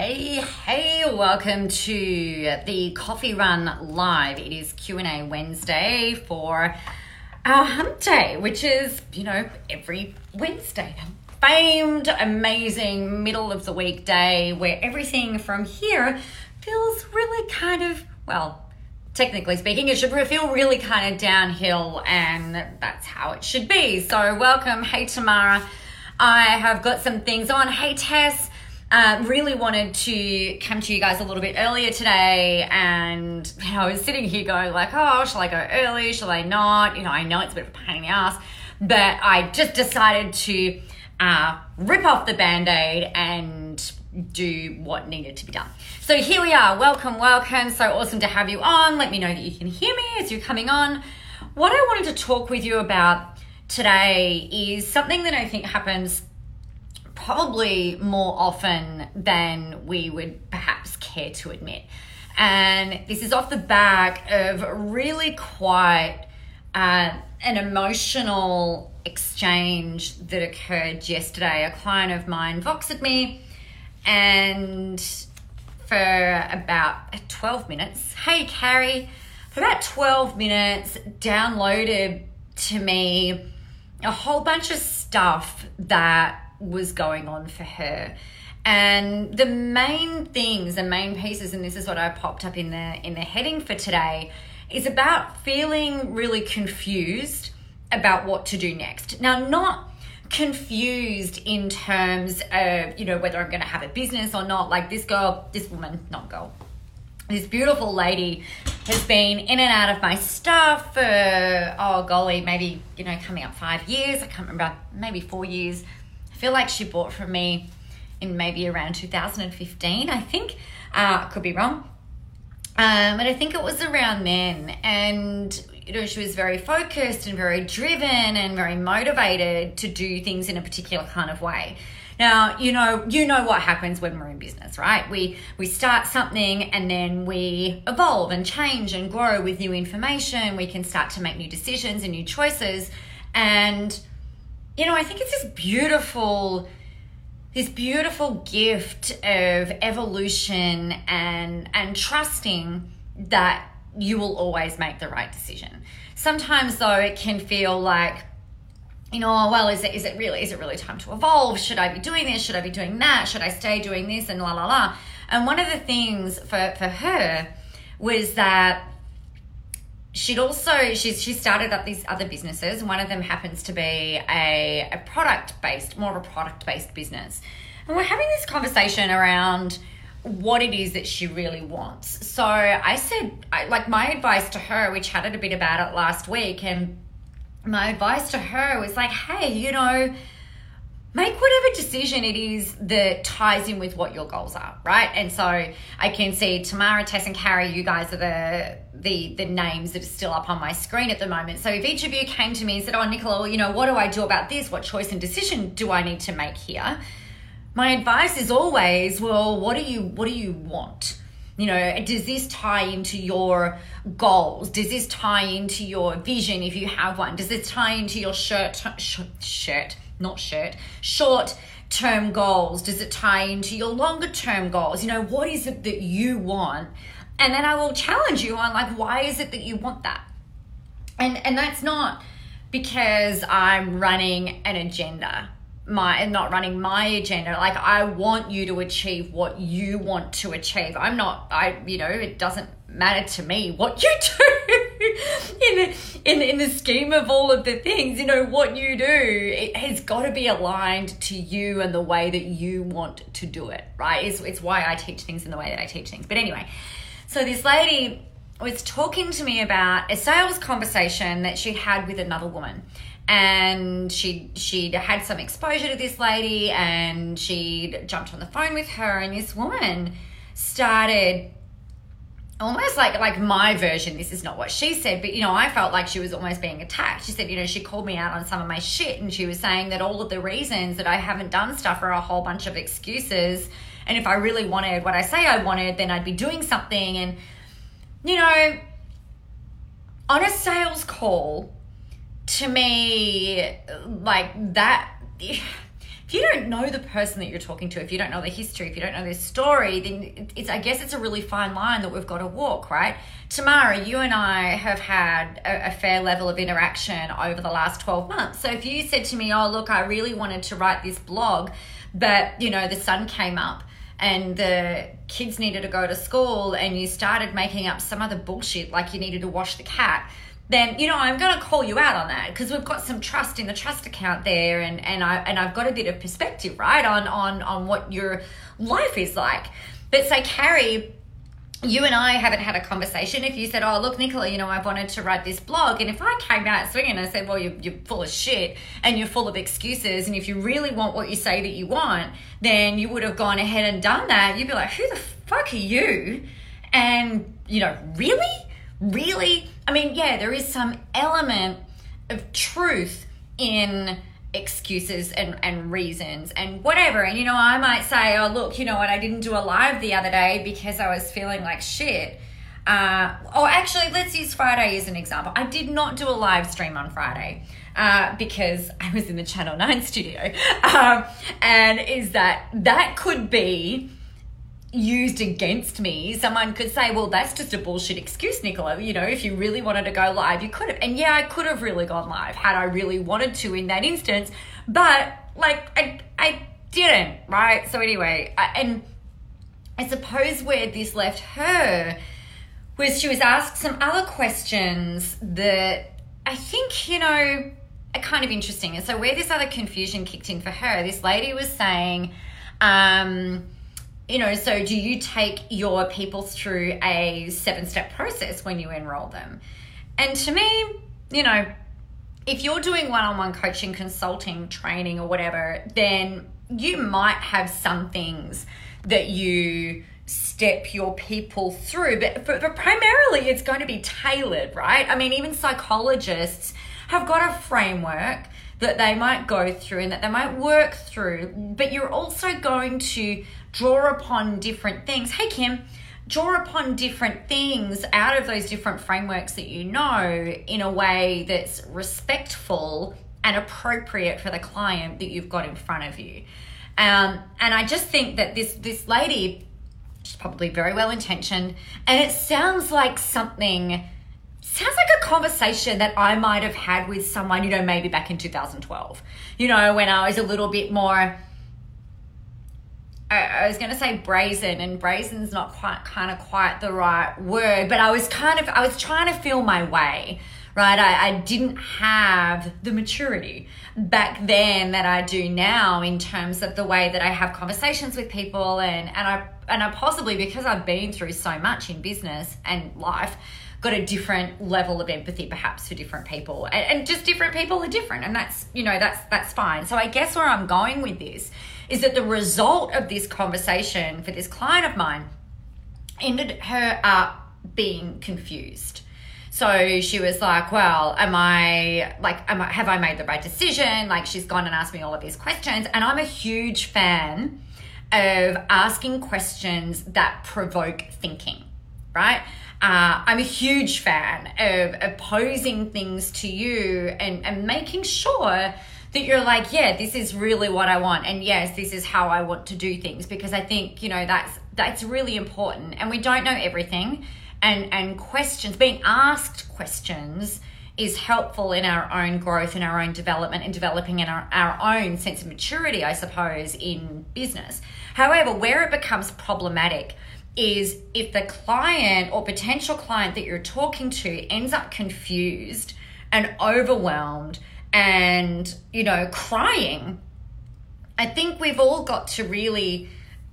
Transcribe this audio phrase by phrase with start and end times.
[0.00, 4.38] Hey, hey, welcome to the Coffee Run Live.
[4.38, 6.74] It is Q&A Wednesday for
[7.44, 10.94] our hump day, which is, you know, every Wednesday.
[11.42, 16.18] Famed, amazing middle of the week day where everything from here
[16.62, 18.64] feels really kind of, well,
[19.12, 24.00] technically speaking, it should feel really kind of downhill, and that's how it should be.
[24.00, 24.82] So, welcome.
[24.82, 25.62] Hey, Tamara.
[26.18, 27.68] I have got some things on.
[27.68, 28.49] Hey, Tess.
[28.92, 33.72] Uh, really wanted to come to you guys a little bit earlier today, and you
[33.72, 36.12] know, I was sitting here going like, "Oh, shall I go early?
[36.12, 38.08] Shall I not?" You know, I know it's a bit of a pain in the
[38.08, 38.36] ass,
[38.80, 40.80] but I just decided to
[41.20, 43.92] uh, rip off the band aid and
[44.32, 45.68] do what needed to be done.
[46.00, 46.76] So here we are.
[46.76, 47.70] Welcome, welcome.
[47.70, 48.98] So awesome to have you on.
[48.98, 51.04] Let me know that you can hear me as you're coming on.
[51.54, 53.36] What I wanted to talk with you about
[53.68, 56.22] today is something that I think happens
[57.24, 61.82] probably more often than we would perhaps care to admit.
[62.36, 66.26] And this is off the back of really quite
[66.74, 67.10] uh,
[67.42, 71.64] an emotional exchange that occurred yesterday.
[71.64, 73.42] A client of mine voxed me,
[74.06, 75.00] and
[75.86, 79.10] for about 12 minutes, hey, Carrie,
[79.50, 82.24] for about 12 minutes, downloaded
[82.56, 83.52] to me
[84.02, 88.16] a whole bunch of stuff that was going on for her.
[88.64, 92.70] And the main things the main pieces and this is what i popped up in
[92.70, 94.30] the in the heading for today
[94.68, 97.50] is about feeling really confused
[97.90, 99.20] about what to do next.
[99.20, 99.90] Now not
[100.28, 104.68] confused in terms of you know whether i'm going to have a business or not.
[104.68, 106.52] Like this girl this woman not girl
[107.30, 108.42] this beautiful lady
[108.86, 113.42] has been in and out of my stuff for oh golly maybe you know coming
[113.42, 114.22] up five years.
[114.22, 115.82] I can't remember maybe four years
[116.40, 117.68] feel like she bought from me
[118.20, 120.56] in maybe around 2015, I think.
[120.94, 121.88] Uh, could be wrong.
[122.76, 124.70] Um, but I think it was around then.
[124.82, 130.22] And, you know, she was very focused and very driven and very motivated to do
[130.22, 131.76] things in a particular kind of way.
[132.18, 135.08] Now, you know, you know what happens when we're in business, right?
[135.10, 140.56] We we start something and then we evolve and change and grow with new information.
[140.56, 142.90] We can start to make new decisions and new choices.
[143.34, 143.98] And
[144.80, 146.66] you know, I think it's this beautiful
[147.52, 152.90] this beautiful gift of evolution and and trusting
[153.28, 155.82] that you will always make the right decision.
[156.14, 158.24] Sometimes though it can feel like
[159.12, 161.58] you know, oh, well, is it is it really is it really time to evolve?
[161.58, 162.40] Should I be doing this?
[162.40, 163.28] Should I be doing that?
[163.28, 164.30] Should I stay doing this?
[164.30, 164.96] And la la la.
[165.28, 167.52] And one of the things for for her
[167.98, 168.89] was that
[170.12, 172.82] she'd also she's she started up these other businesses.
[172.82, 176.94] One of them happens to be a, a product based more of a product based
[176.94, 177.40] business.
[177.86, 179.78] And we're having this conversation around
[180.22, 182.26] what it is that she really wants.
[182.26, 185.94] So i said I, like my advice to her we chatted a bit about it
[185.94, 186.98] last week and
[187.64, 190.14] my advice to her was like hey you know
[191.12, 195.10] make whatever decision it is that ties in with what your goals are, right?
[195.14, 199.44] And so I can see Tamara, Tess, and Carrie, you guys are the the the
[199.44, 201.58] names that are still up on my screen at the moment.
[201.58, 203.86] So if each of you came to me and said, Oh, Nicola, you know, what
[203.86, 204.70] do I do about this?
[204.70, 207.00] What choice and decision do I need to make here?
[207.74, 211.18] My advice is always, well, what do you what do you want?
[211.56, 213.78] You know, does this tie into your
[214.16, 214.70] goals?
[214.70, 217.36] Does this tie into your vision if you have one?
[217.36, 218.82] Does this tie into your shirt
[219.38, 221.56] shirt not shirt, short
[221.88, 222.82] term goals?
[222.82, 225.02] Does it tie into your longer term goals?
[225.02, 226.88] You know, what is it that you want?
[227.38, 230.22] And then I will challenge you on like, why is it that you want that?
[231.18, 232.22] And and that's not
[232.70, 235.50] because I'm running an agenda.
[235.86, 237.52] My and not running my agenda.
[237.52, 240.96] Like I want you to achieve what you want to achieve.
[240.96, 244.79] I'm not I you know, it doesn't matter to me what you do
[245.62, 248.96] in the in in the scheme of all of the things you know what you
[248.96, 253.22] do it has got to be aligned to you and the way that you want
[253.34, 254.24] to do it right?
[254.24, 256.26] It's, it's why i teach things in the way that i teach things.
[256.26, 256.66] But anyway
[257.26, 258.26] so this lady
[258.60, 262.82] was talking to me about a sales conversation that she had with another woman.
[263.28, 268.74] And she she'd had some exposure to this lady and she'd jumped on the phone
[268.74, 270.14] with her and this woman
[270.54, 271.52] started
[272.60, 275.70] almost like like my version this is not what she said but you know i
[275.70, 277.24] felt like she was almost being attacked.
[277.24, 279.46] She said you know she called me out on some of my shit and she
[279.46, 282.42] was saying that all of the reasons that i haven't done stuff are a whole
[282.42, 283.68] bunch of excuses.
[284.06, 287.16] And if i really wanted what i say i wanted then i'd be doing something.
[287.16, 287.36] And
[288.24, 288.78] you know
[290.28, 291.72] on a sales call
[292.46, 295.10] to me like that
[296.30, 298.48] if you don't know the person that you're talking to, if you don't know the
[298.48, 301.74] history, if you don't know their story, then it's I guess it's a really fine
[301.74, 303.16] line that we've got to walk, right?
[303.48, 308.02] Tamara, you and I have had a, a fair level of interaction over the last
[308.02, 308.60] 12 months.
[308.60, 311.72] So if you said to me, "Oh, look, I really wanted to write this blog,
[312.14, 313.82] but you know, the sun came up
[314.20, 318.36] and the kids needed to go to school and you started making up some other
[318.36, 320.30] bullshit like you needed to wash the cat
[320.70, 323.20] then you know I'm going to call you out on that because we've got some
[323.20, 326.20] trust in the trust account there, and and I and I've got a bit of
[326.20, 328.42] perspective right on on on what your
[328.78, 329.66] life is like.
[330.10, 331.14] But say Carrie.
[331.82, 333.42] You and I haven't had a conversation.
[333.42, 336.10] If you said, "Oh, look, Nicola, you know, I wanted to write this blog," and
[336.10, 339.18] if I came out swinging and I said, "Well, you're, you're full of shit and
[339.18, 342.34] you're full of excuses," and if you really want what you say that you want,
[342.60, 344.58] then you would have gone ahead and done that.
[344.58, 345.16] You'd be like, "Who the
[345.46, 346.44] fuck are you?"
[346.92, 348.69] And you know, really,
[349.00, 351.78] really I mean, yeah, there is some element
[352.28, 353.26] of truth
[353.58, 354.18] in
[354.54, 357.24] excuses and, and reasons and whatever.
[357.24, 359.58] And, you know, I might say, oh, look, you know what, I didn't do a
[359.58, 362.40] live the other day because I was feeling like shit.
[362.86, 365.52] Uh, or actually, let's use Friday as an example.
[365.56, 367.64] I did not do a live stream on Friday.
[367.96, 370.52] Uh, because I was in the Channel 9 studio.
[370.84, 371.24] Um,
[371.60, 374.10] and is that that could be
[374.92, 379.00] used against me, someone could say, well, that's just a bullshit excuse, Nicola.
[379.00, 380.98] You know, if you really wanted to go live, you could have.
[381.00, 384.04] And yeah, I could have really gone live had I really wanted to in that
[384.04, 384.50] instance.
[384.88, 387.88] But like, I, I didn't, right?
[387.90, 389.02] So anyway, I, and
[389.96, 392.18] I suppose where this left her
[392.96, 396.12] was she was asked some other questions that
[396.44, 397.70] I think, you know,
[398.14, 398.96] are kind of interesting.
[398.96, 402.32] And so where this other confusion kicked in for her, this lady was saying,
[402.80, 403.66] um,
[404.30, 408.90] you know, so do you take your people through a seven step process when you
[408.90, 409.60] enroll them?
[410.18, 411.00] And to me,
[411.30, 411.66] you know,
[412.46, 417.68] if you're doing one on one coaching, consulting, training, or whatever, then you might have
[417.68, 418.66] some things
[419.04, 424.74] that you step your people through, but, but, but primarily it's going to be tailored,
[424.76, 425.08] right?
[425.08, 426.72] I mean, even psychologists
[427.08, 428.46] have got a framework
[428.80, 432.98] that they might go through and that they might work through, but you're also going
[432.98, 435.30] to draw upon different things.
[435.30, 435.82] Hey, Kim,
[436.26, 441.44] draw upon different things out of those different frameworks that you know in a way
[441.46, 446.42] that's respectful and appropriate for the client that you've got in front of you.
[446.96, 449.66] Um, and I just think that this this lady,
[450.22, 451.74] she's probably very well intentioned,
[452.06, 454.04] and it sounds like something
[454.60, 458.30] sounds like a conversation that I might have had with someone, you know, maybe back
[458.30, 459.22] in 2012.
[459.58, 461.36] You know, when I was a little bit more
[463.30, 467.40] I, was going to say brazen, and brazen's not quite kind of quite the right
[467.40, 470.40] word, but I was kind of I was trying to feel my way,
[470.74, 470.98] right?
[470.98, 476.74] I, I didn't have the maturity back then that I do now in terms of
[476.74, 480.66] the way that I have conversations with people, and and I and I possibly because
[480.66, 483.36] I've been through so much in business and life
[483.80, 487.82] got a different level of empathy perhaps for different people and, and, just different people
[487.82, 491.00] are different and that's you know that's that's fine so i guess where i'm going
[491.00, 491.50] with this
[491.88, 495.24] is that the result of this conversation for this client of mine
[496.20, 499.02] ended her up being confused.
[499.50, 503.42] So she was like, "Well, am I like, am I, have I made the right
[503.42, 506.86] decision?" Like she's gone and asked me all of these questions, and I'm a huge
[506.86, 507.60] fan
[508.12, 511.64] of asking questions that provoke thinking.
[512.14, 512.42] Right?
[512.82, 518.74] Uh, I'm a huge fan of, opposing things to you and, and making sure
[519.12, 522.28] that you're like, yeah, this is really what I want, and yes, this is how
[522.28, 526.08] I want to do things because I think you know that's that's really important, and
[526.10, 527.26] we don't know everything,
[527.60, 530.60] and and questions being asked questions
[530.96, 534.98] is helpful in our own growth and our own development and developing in our, our
[534.98, 537.80] own sense of maturity, I suppose, in business.
[538.14, 540.14] However, where it becomes problematic
[540.56, 545.94] is if the client or potential client that you're talking to ends up confused
[546.32, 547.58] and overwhelmed
[547.92, 550.20] and, you know, crying,
[551.18, 553.08] I think we've all got to really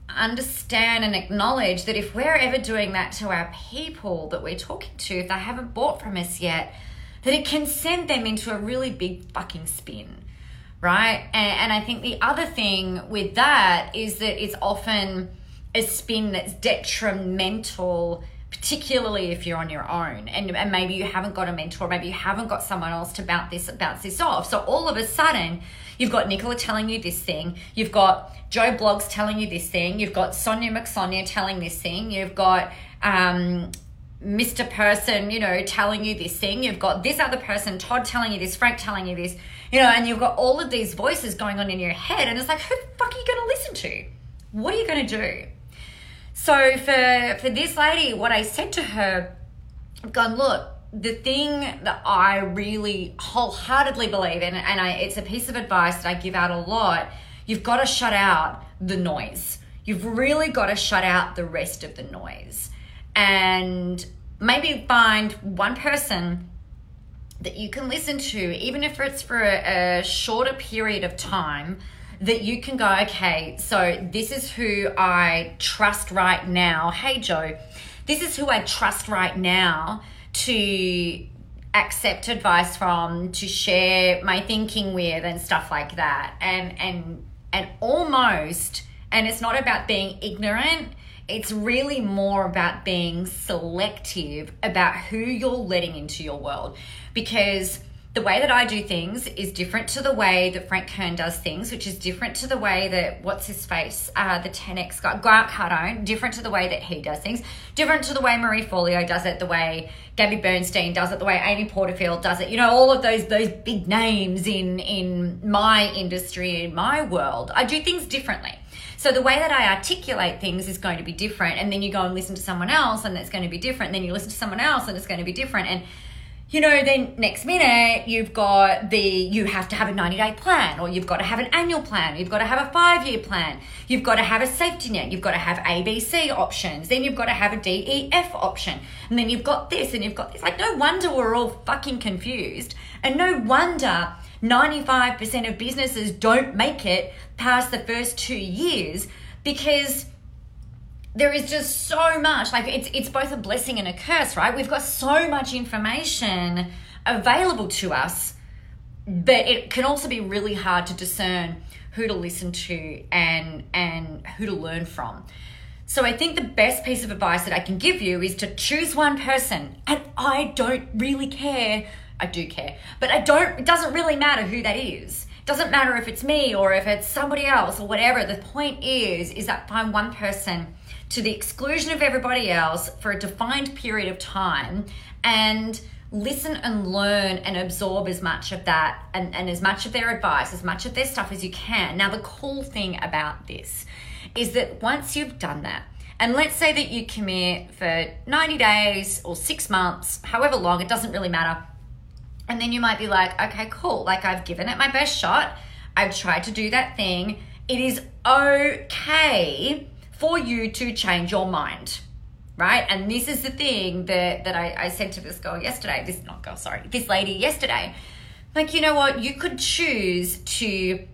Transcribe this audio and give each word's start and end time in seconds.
understand 0.09 1.03
and 1.03 1.15
acknowledge 1.15 1.85
that 1.85 1.95
if 1.95 2.15
we're 2.15 2.35
ever 2.35 2.57
doing 2.57 2.93
that 2.93 3.11
to 3.13 3.29
our 3.29 3.53
people 3.69 4.29
that 4.29 4.41
we're 4.41 4.57
talking 4.57 4.95
to, 4.97 5.19
if 5.19 5.27
they 5.27 5.33
haven't 5.33 5.73
bought 5.73 6.01
from 6.01 6.17
us 6.17 6.39
yet, 6.39 6.73
that 7.23 7.33
it 7.33 7.45
can 7.45 7.65
send 7.65 8.09
them 8.09 8.25
into 8.25 8.53
a 8.53 8.57
really 8.57 8.89
big 8.89 9.31
fucking 9.33 9.65
spin, 9.65 10.23
right? 10.81 11.29
And, 11.33 11.59
and 11.59 11.73
I 11.73 11.81
think 11.81 12.01
the 12.01 12.21
other 12.21 12.45
thing 12.45 13.09
with 13.09 13.35
that 13.35 13.91
is 13.93 14.19
that 14.19 14.41
it's 14.41 14.55
often 14.61 15.29
a 15.77 15.83
spin 15.83 16.31
that's 16.31 16.53
detrimental 16.53 18.23
particularly 18.49 19.31
if 19.31 19.45
you're 19.45 19.57
on 19.57 19.69
your 19.69 19.89
own 19.89 20.27
and, 20.29 20.55
and 20.55 20.71
maybe 20.71 20.93
you 20.93 21.03
haven't 21.03 21.35
got 21.35 21.49
a 21.49 21.53
mentor, 21.53 21.87
maybe 21.87 22.07
you 22.07 22.13
haven't 22.13 22.47
got 22.47 22.63
someone 22.63 22.91
else 22.91 23.13
to 23.13 23.21
bounce 23.21 23.51
this 23.51 23.69
bounce 23.71 24.03
this 24.03 24.21
off. 24.21 24.49
So 24.49 24.59
all 24.59 24.87
of 24.87 24.97
a 24.97 25.05
sudden, 25.05 25.61
you've 25.97 26.11
got 26.11 26.27
Nicola 26.27 26.55
telling 26.55 26.89
you 26.89 27.01
this 27.01 27.19
thing, 27.19 27.57
you've 27.75 27.91
got 27.91 28.33
Joe 28.49 28.71
Bloggs 28.75 29.09
telling 29.09 29.39
you 29.39 29.47
this 29.47 29.69
thing, 29.69 29.99
you've 29.99 30.13
got 30.13 30.33
Sonia 30.33 30.71
McSonia 30.71 31.23
telling 31.25 31.59
this 31.59 31.79
thing, 31.81 32.09
you've 32.11 32.35
got 32.35 32.71
um, 33.03 33.71
Mr. 34.23 34.67
Person, 34.69 35.29
you 35.29 35.39
know, 35.39 35.61
telling 35.63 36.05
you 36.05 36.15
this 36.15 36.35
thing, 36.37 36.63
you've 36.63 36.79
got 36.79 37.03
this 37.03 37.19
other 37.19 37.37
person, 37.37 37.77
Todd 37.77 38.05
telling 38.05 38.31
you 38.31 38.39
this, 38.39 38.55
Frank 38.55 38.77
telling 38.77 39.07
you 39.07 39.15
this, 39.15 39.35
You 39.71 39.81
know, 39.81 39.89
and 39.89 40.07
you've 40.07 40.19
got 40.19 40.37
all 40.37 40.61
of 40.61 40.69
these 40.69 40.93
voices 40.93 41.35
going 41.35 41.59
on 41.59 41.69
in 41.69 41.79
your 41.79 41.91
head, 41.91 42.27
and 42.27 42.39
it's 42.39 42.47
like, 42.47 42.61
who 42.61 42.75
the 42.75 42.87
fuck 42.97 43.13
are 43.13 43.17
you 43.17 43.25
going 43.27 43.39
to 43.39 43.45
listen 43.47 43.73
to? 43.75 44.05
What 44.53 44.73
are 44.73 44.77
you 44.77 44.87
going 44.87 45.05
to 45.05 45.17
do? 45.17 45.47
So 46.39 46.77
for 46.77 47.37
for 47.41 47.49
this 47.49 47.75
lady, 47.75 48.13
what 48.13 48.31
I 48.31 48.43
said 48.43 48.71
to 48.73 48.83
her, 48.83 49.35
I've 50.03 50.13
gone, 50.13 50.35
look, 50.35 50.69
the 50.93 51.15
thing 51.15 51.59
that 51.59 52.01
I 52.05 52.37
really 52.37 53.15
wholeheartedly 53.19 54.07
believe 54.07 54.43
in, 54.43 54.53
and 54.53 54.79
I, 54.79 54.91
it's 54.91 55.17
a 55.17 55.23
piece 55.23 55.49
of 55.49 55.55
advice 55.55 56.03
that 56.03 56.05
I 56.05 56.13
give 56.13 56.35
out 56.35 56.51
a 56.51 56.59
lot, 56.59 57.09
you've 57.47 57.63
got 57.63 57.77
to 57.77 57.85
shut 57.85 58.13
out 58.13 58.63
the 58.79 58.95
noise. 58.95 59.57
You've 59.83 60.05
really 60.05 60.49
got 60.49 60.67
to 60.67 60.75
shut 60.75 61.03
out 61.03 61.35
the 61.35 61.43
rest 61.43 61.83
of 61.83 61.95
the 61.95 62.03
noise. 62.03 62.69
And 63.15 64.05
maybe 64.39 64.85
find 64.87 65.33
one 65.41 65.75
person 65.75 66.49
that 67.41 67.57
you 67.57 67.69
can 67.69 67.89
listen 67.89 68.19
to, 68.19 68.55
even 68.57 68.83
if 68.83 68.99
it's 68.99 69.23
for 69.23 69.41
a, 69.41 69.99
a 69.99 70.03
shorter 70.03 70.53
period 70.53 71.03
of 71.03 71.17
time, 71.17 71.79
that 72.21 72.41
you 72.41 72.61
can 72.61 72.77
go, 72.77 72.89
okay, 73.03 73.57
so 73.59 74.07
this 74.11 74.31
is 74.31 74.51
who 74.51 74.89
I 74.97 75.55
trust 75.59 76.11
right 76.11 76.47
now. 76.47 76.91
Hey, 76.91 77.19
Joe, 77.19 77.57
this 78.05 78.21
is 78.21 78.35
who 78.35 78.49
I 78.49 78.61
trust 78.61 79.07
right 79.07 79.37
now 79.37 80.01
to 80.33 81.25
accept 81.73 82.27
advice 82.27 82.75
from, 82.75 83.31
to 83.33 83.47
share 83.47 84.23
my 84.23 84.41
thinking 84.41 84.93
with, 84.93 85.23
and 85.23 85.39
stuff 85.39 85.69
like 85.69 85.95
that. 85.97 86.35
And, 86.41 86.79
and, 86.79 87.25
and 87.53 87.67
almost, 87.79 88.83
and 89.11 89.27
it's 89.27 89.41
not 89.41 89.59
about 89.59 89.87
being 89.87 90.17
ignorant, 90.21 90.93
it's 91.27 91.51
really 91.51 91.99
more 91.99 92.45
about 92.45 92.85
being 92.85 93.25
selective 93.25 94.51
about 94.63 94.95
who 94.95 95.17
you're 95.17 95.51
letting 95.51 95.95
into 95.95 96.23
your 96.23 96.39
world 96.39 96.77
because 97.13 97.79
the 98.17 98.23
way 98.23 98.39
that 98.39 98.49
I 98.49 98.65
do 98.65 98.81
things 98.81 99.27
is 99.27 99.51
different 99.51 99.89
to 99.89 100.01
the 100.01 100.11
way 100.11 100.49
that 100.49 100.67
Frank 100.67 100.89
Kern 100.89 101.15
does 101.15 101.37
things, 101.37 101.71
which 101.71 101.85
is 101.85 101.99
different 101.99 102.35
to 102.37 102.47
the 102.47 102.57
way 102.57 102.87
that 102.87 103.21
what's 103.21 103.45
his 103.45 103.63
face, 103.63 104.09
uh, 104.15 104.39
the 104.39 104.49
10x 104.49 105.03
guy, 105.03 105.19
Grant 105.19 105.49
Cardone, 105.49 106.03
different 106.03 106.33
to 106.33 106.41
the 106.41 106.49
way 106.49 106.67
that 106.67 106.81
he 106.81 106.99
does 106.99 107.19
things, 107.19 107.43
different 107.75 108.05
to 108.05 108.15
the 108.15 108.19
way 108.19 108.35
Marie 108.39 108.63
Forleo 108.63 109.07
does 109.07 109.27
it, 109.27 109.37
the 109.37 109.45
way 109.45 109.91
Gabby 110.15 110.37
Bernstein 110.37 110.93
does 110.93 111.11
it, 111.11 111.19
the 111.19 111.25
way 111.25 111.39
Amy 111.45 111.69
Porterfield 111.69 112.23
does 112.23 112.39
it. 112.39 112.49
You 112.49 112.57
know, 112.57 112.71
all 112.71 112.91
of 112.91 113.03
those 113.03 113.27
those 113.27 113.49
big 113.49 113.87
names 113.87 114.47
in 114.47 114.79
in 114.79 115.47
my 115.47 115.93
industry, 115.93 116.63
in 116.63 116.73
my 116.73 117.03
world. 117.03 117.51
I 117.53 117.65
do 117.65 117.83
things 117.83 118.07
differently. 118.07 118.57
So 118.97 119.11
the 119.11 119.21
way 119.21 119.35
that 119.35 119.51
I 119.51 119.75
articulate 119.75 120.41
things 120.41 120.67
is 120.67 120.79
going 120.79 120.97
to 120.97 121.03
be 121.03 121.11
different. 121.11 121.59
And 121.59 121.71
then 121.71 121.83
you 121.83 121.91
go 121.91 122.01
and 122.01 122.15
listen 122.15 122.33
to 122.33 122.41
someone 122.41 122.71
else 122.71 123.05
and 123.05 123.15
it's 123.15 123.29
going 123.29 123.43
to 123.43 123.49
be 123.49 123.59
different. 123.59 123.89
And 123.89 123.95
then 123.95 124.03
you 124.03 124.11
listen 124.11 124.31
to 124.31 124.35
someone 124.35 124.59
else 124.59 124.87
and 124.87 124.97
it's 124.97 125.05
going 125.05 125.19
to 125.19 125.23
be 125.23 125.33
different. 125.33 125.67
And 125.67 125.83
you 126.49 126.61
know, 126.61 126.81
then 126.83 127.13
next 127.17 127.43
minute 127.43 128.07
you've 128.07 128.33
got 128.33 128.89
the 128.89 128.99
you 128.99 129.45
have 129.45 129.67
to 129.67 129.75
have 129.75 129.89
a 129.89 129.91
90 129.91 130.15
day 130.15 130.33
plan, 130.37 130.79
or 130.79 130.87
you've 130.87 131.05
got 131.05 131.17
to 131.17 131.23
have 131.23 131.39
an 131.39 131.47
annual 131.47 131.81
plan, 131.81 132.17
you've 132.17 132.29
got 132.29 132.37
to 132.37 132.45
have 132.45 132.67
a 132.67 132.71
five 132.71 133.05
year 133.05 133.19
plan, 133.19 133.59
you've 133.87 134.03
got 134.03 134.15
to 134.15 134.23
have 134.23 134.41
a 134.41 134.47
safety 134.47 134.89
net, 134.89 135.11
you've 135.11 135.21
got 135.21 135.31
to 135.31 135.37
have 135.37 135.57
ABC 135.57 136.31
options, 136.31 136.87
then 136.87 137.03
you've 137.03 137.15
got 137.15 137.25
to 137.25 137.31
have 137.31 137.51
a 137.51 137.57
DEF 137.57 138.33
option, 138.33 138.79
and 139.09 139.19
then 139.19 139.29
you've 139.29 139.43
got 139.43 139.69
this 139.69 139.93
and 139.93 140.03
you've 140.03 140.15
got 140.15 140.31
this. 140.31 140.41
Like, 140.41 140.57
no 140.57 140.75
wonder 140.75 141.13
we're 141.13 141.35
all 141.35 141.49
fucking 141.65 141.99
confused, 141.99 142.75
and 143.03 143.17
no 143.17 143.39
wonder 143.39 144.13
95% 144.41 145.49
of 145.49 145.57
businesses 145.57 146.11
don't 146.11 146.55
make 146.55 146.85
it 146.85 147.13
past 147.35 147.71
the 147.71 147.79
first 147.79 148.17
two 148.17 148.37
years 148.37 149.07
because 149.43 150.05
there 151.17 151.33
is 151.33 151.49
just 151.49 151.87
so 151.87 152.19
much 152.21 152.53
like 152.53 152.67
it's 152.67 152.89
it's 152.93 153.09
both 153.09 153.31
a 153.31 153.37
blessing 153.37 153.79
and 153.79 153.87
a 153.87 153.93
curse 153.93 154.37
right? 154.37 154.55
We've 154.55 154.69
got 154.69 154.83
so 154.83 155.27
much 155.27 155.53
information 155.53 156.67
available 157.05 157.67
to 157.69 157.91
us 157.93 158.35
but 159.07 159.47
it 159.47 159.69
can 159.69 159.83
also 159.83 160.07
be 160.07 160.19
really 160.19 160.53
hard 160.53 160.85
to 160.87 160.93
discern 160.93 161.63
who 161.93 162.07
to 162.07 162.13
listen 162.13 162.51
to 162.51 163.03
and 163.11 163.63
and 163.73 164.27
who 164.37 164.45
to 164.45 164.53
learn 164.53 164.85
from. 164.85 165.25
So 165.87 166.05
i 166.05 166.13
think 166.15 166.35
the 166.35 166.43
best 166.43 166.83
piece 166.83 167.03
of 167.03 167.09
advice 167.09 167.45
that 167.45 167.53
i 167.53 167.61
can 167.61 167.79
give 167.79 167.99
you 168.01 168.21
is 168.21 168.35
to 168.35 168.53
choose 168.53 168.95
one 168.95 169.17
person 169.17 169.77
and 169.87 170.01
i 170.17 170.51
don't 170.55 170.87
really 170.95 171.27
care. 171.27 171.87
I 172.19 172.25
do 172.27 172.47
care 172.47 172.77
but 172.99 173.09
i 173.09 173.21
don't 173.21 173.59
it 173.59 173.65
doesn't 173.65 173.93
really 173.93 174.15
matter 174.15 174.43
who 174.43 174.61
that 174.61 174.77
is. 174.77 175.25
Doesn't 175.47 175.71
matter 175.71 175.95
if 175.95 176.09
it's 176.09 176.25
me 176.25 176.53
or 176.53 176.73
if 176.73 176.85
it's 176.87 177.07
somebody 177.07 177.45
else 177.45 177.79
or 177.79 177.87
whatever. 177.87 178.25
The 178.25 178.35
point 178.35 178.83
is 178.83 179.31
is 179.31 179.45
that 179.45 179.69
find 179.69 179.93
one 179.93 180.13
person 180.13 180.75
to 181.09 181.21
the 181.21 181.31
exclusion 181.31 181.91
of 181.91 182.01
everybody 182.01 182.51
else 182.51 182.89
for 182.99 183.11
a 183.11 183.19
defined 183.19 183.75
period 183.75 184.09
of 184.09 184.19
time 184.19 184.85
and 185.23 185.79
listen 186.11 186.55
and 186.55 186.87
learn 186.87 187.37
and 187.37 187.57
absorb 187.57 188.07
as 188.07 188.21
much 188.21 188.51
of 188.51 188.65
that 188.65 189.03
and, 189.13 189.35
and 189.35 189.49
as 189.49 189.61
much 189.61 189.85
of 189.85 189.93
their 189.93 190.09
advice, 190.13 190.53
as 190.53 190.63
much 190.63 190.85
of 190.85 190.93
their 190.93 191.05
stuff 191.05 191.31
as 191.31 191.43
you 191.43 191.51
can. 191.51 191.97
Now, 191.97 192.09
the 192.09 192.19
cool 192.19 192.63
thing 192.63 192.97
about 193.01 193.47
this 193.47 193.85
is 194.35 194.51
that 194.53 194.81
once 194.81 195.15
you've 195.15 195.39
done 195.39 195.63
that, 195.63 195.83
and 196.19 196.33
let's 196.33 196.55
say 196.55 196.73
that 196.73 196.89
you 196.89 197.05
commit 197.05 197.71
for 197.71 198.07
90 198.25 198.57
days 198.57 199.21
or 199.23 199.35
six 199.35 199.69
months, 199.69 200.19
however 200.23 200.55
long, 200.55 200.81
it 200.81 200.87
doesn't 200.87 201.11
really 201.11 201.29
matter. 201.29 201.63
And 202.49 202.59
then 202.59 202.71
you 202.71 202.79
might 202.79 202.97
be 202.97 203.07
like, 203.07 203.39
okay, 203.39 203.67
cool. 203.69 204.03
Like 204.03 204.25
I've 204.25 204.45
given 204.45 204.69
it 204.69 204.77
my 204.77 204.89
best 204.89 205.17
shot. 205.17 205.57
I've 205.95 206.15
tried 206.15 206.43
to 206.45 206.51
do 206.51 206.69
that 206.69 206.95
thing. 206.95 207.39
It 207.67 207.79
is 207.79 208.01
okay 208.25 209.87
for 210.19 210.37
you 210.37 210.71
to 210.71 210.93
change 210.93 211.31
your 211.31 211.47
mind 211.47 211.99
right? 212.57 212.85
And 212.89 213.09
this 213.09 213.27
is 213.27 213.43
the 213.43 213.51
thing 213.51 214.05
that 214.07 214.43
that 214.43 214.55
I, 214.55 214.75
I 214.85 214.89
said 214.89 215.11
to 215.13 215.21
this 215.21 215.37
girl 215.37 215.61
yesterday. 215.61 216.03
This 216.05 216.23
not 216.23 216.43
girl, 216.43 216.57
sorry, 216.57 216.81
this 216.89 217.07
lady 217.07 217.33
yesterday. 217.33 217.93
Like, 218.55 218.73
you 218.73 218.81
know 218.81 218.95
what? 218.95 219.21
You 219.21 219.35
could 219.35 219.59
choose 219.59 220.37
to 220.39 221.07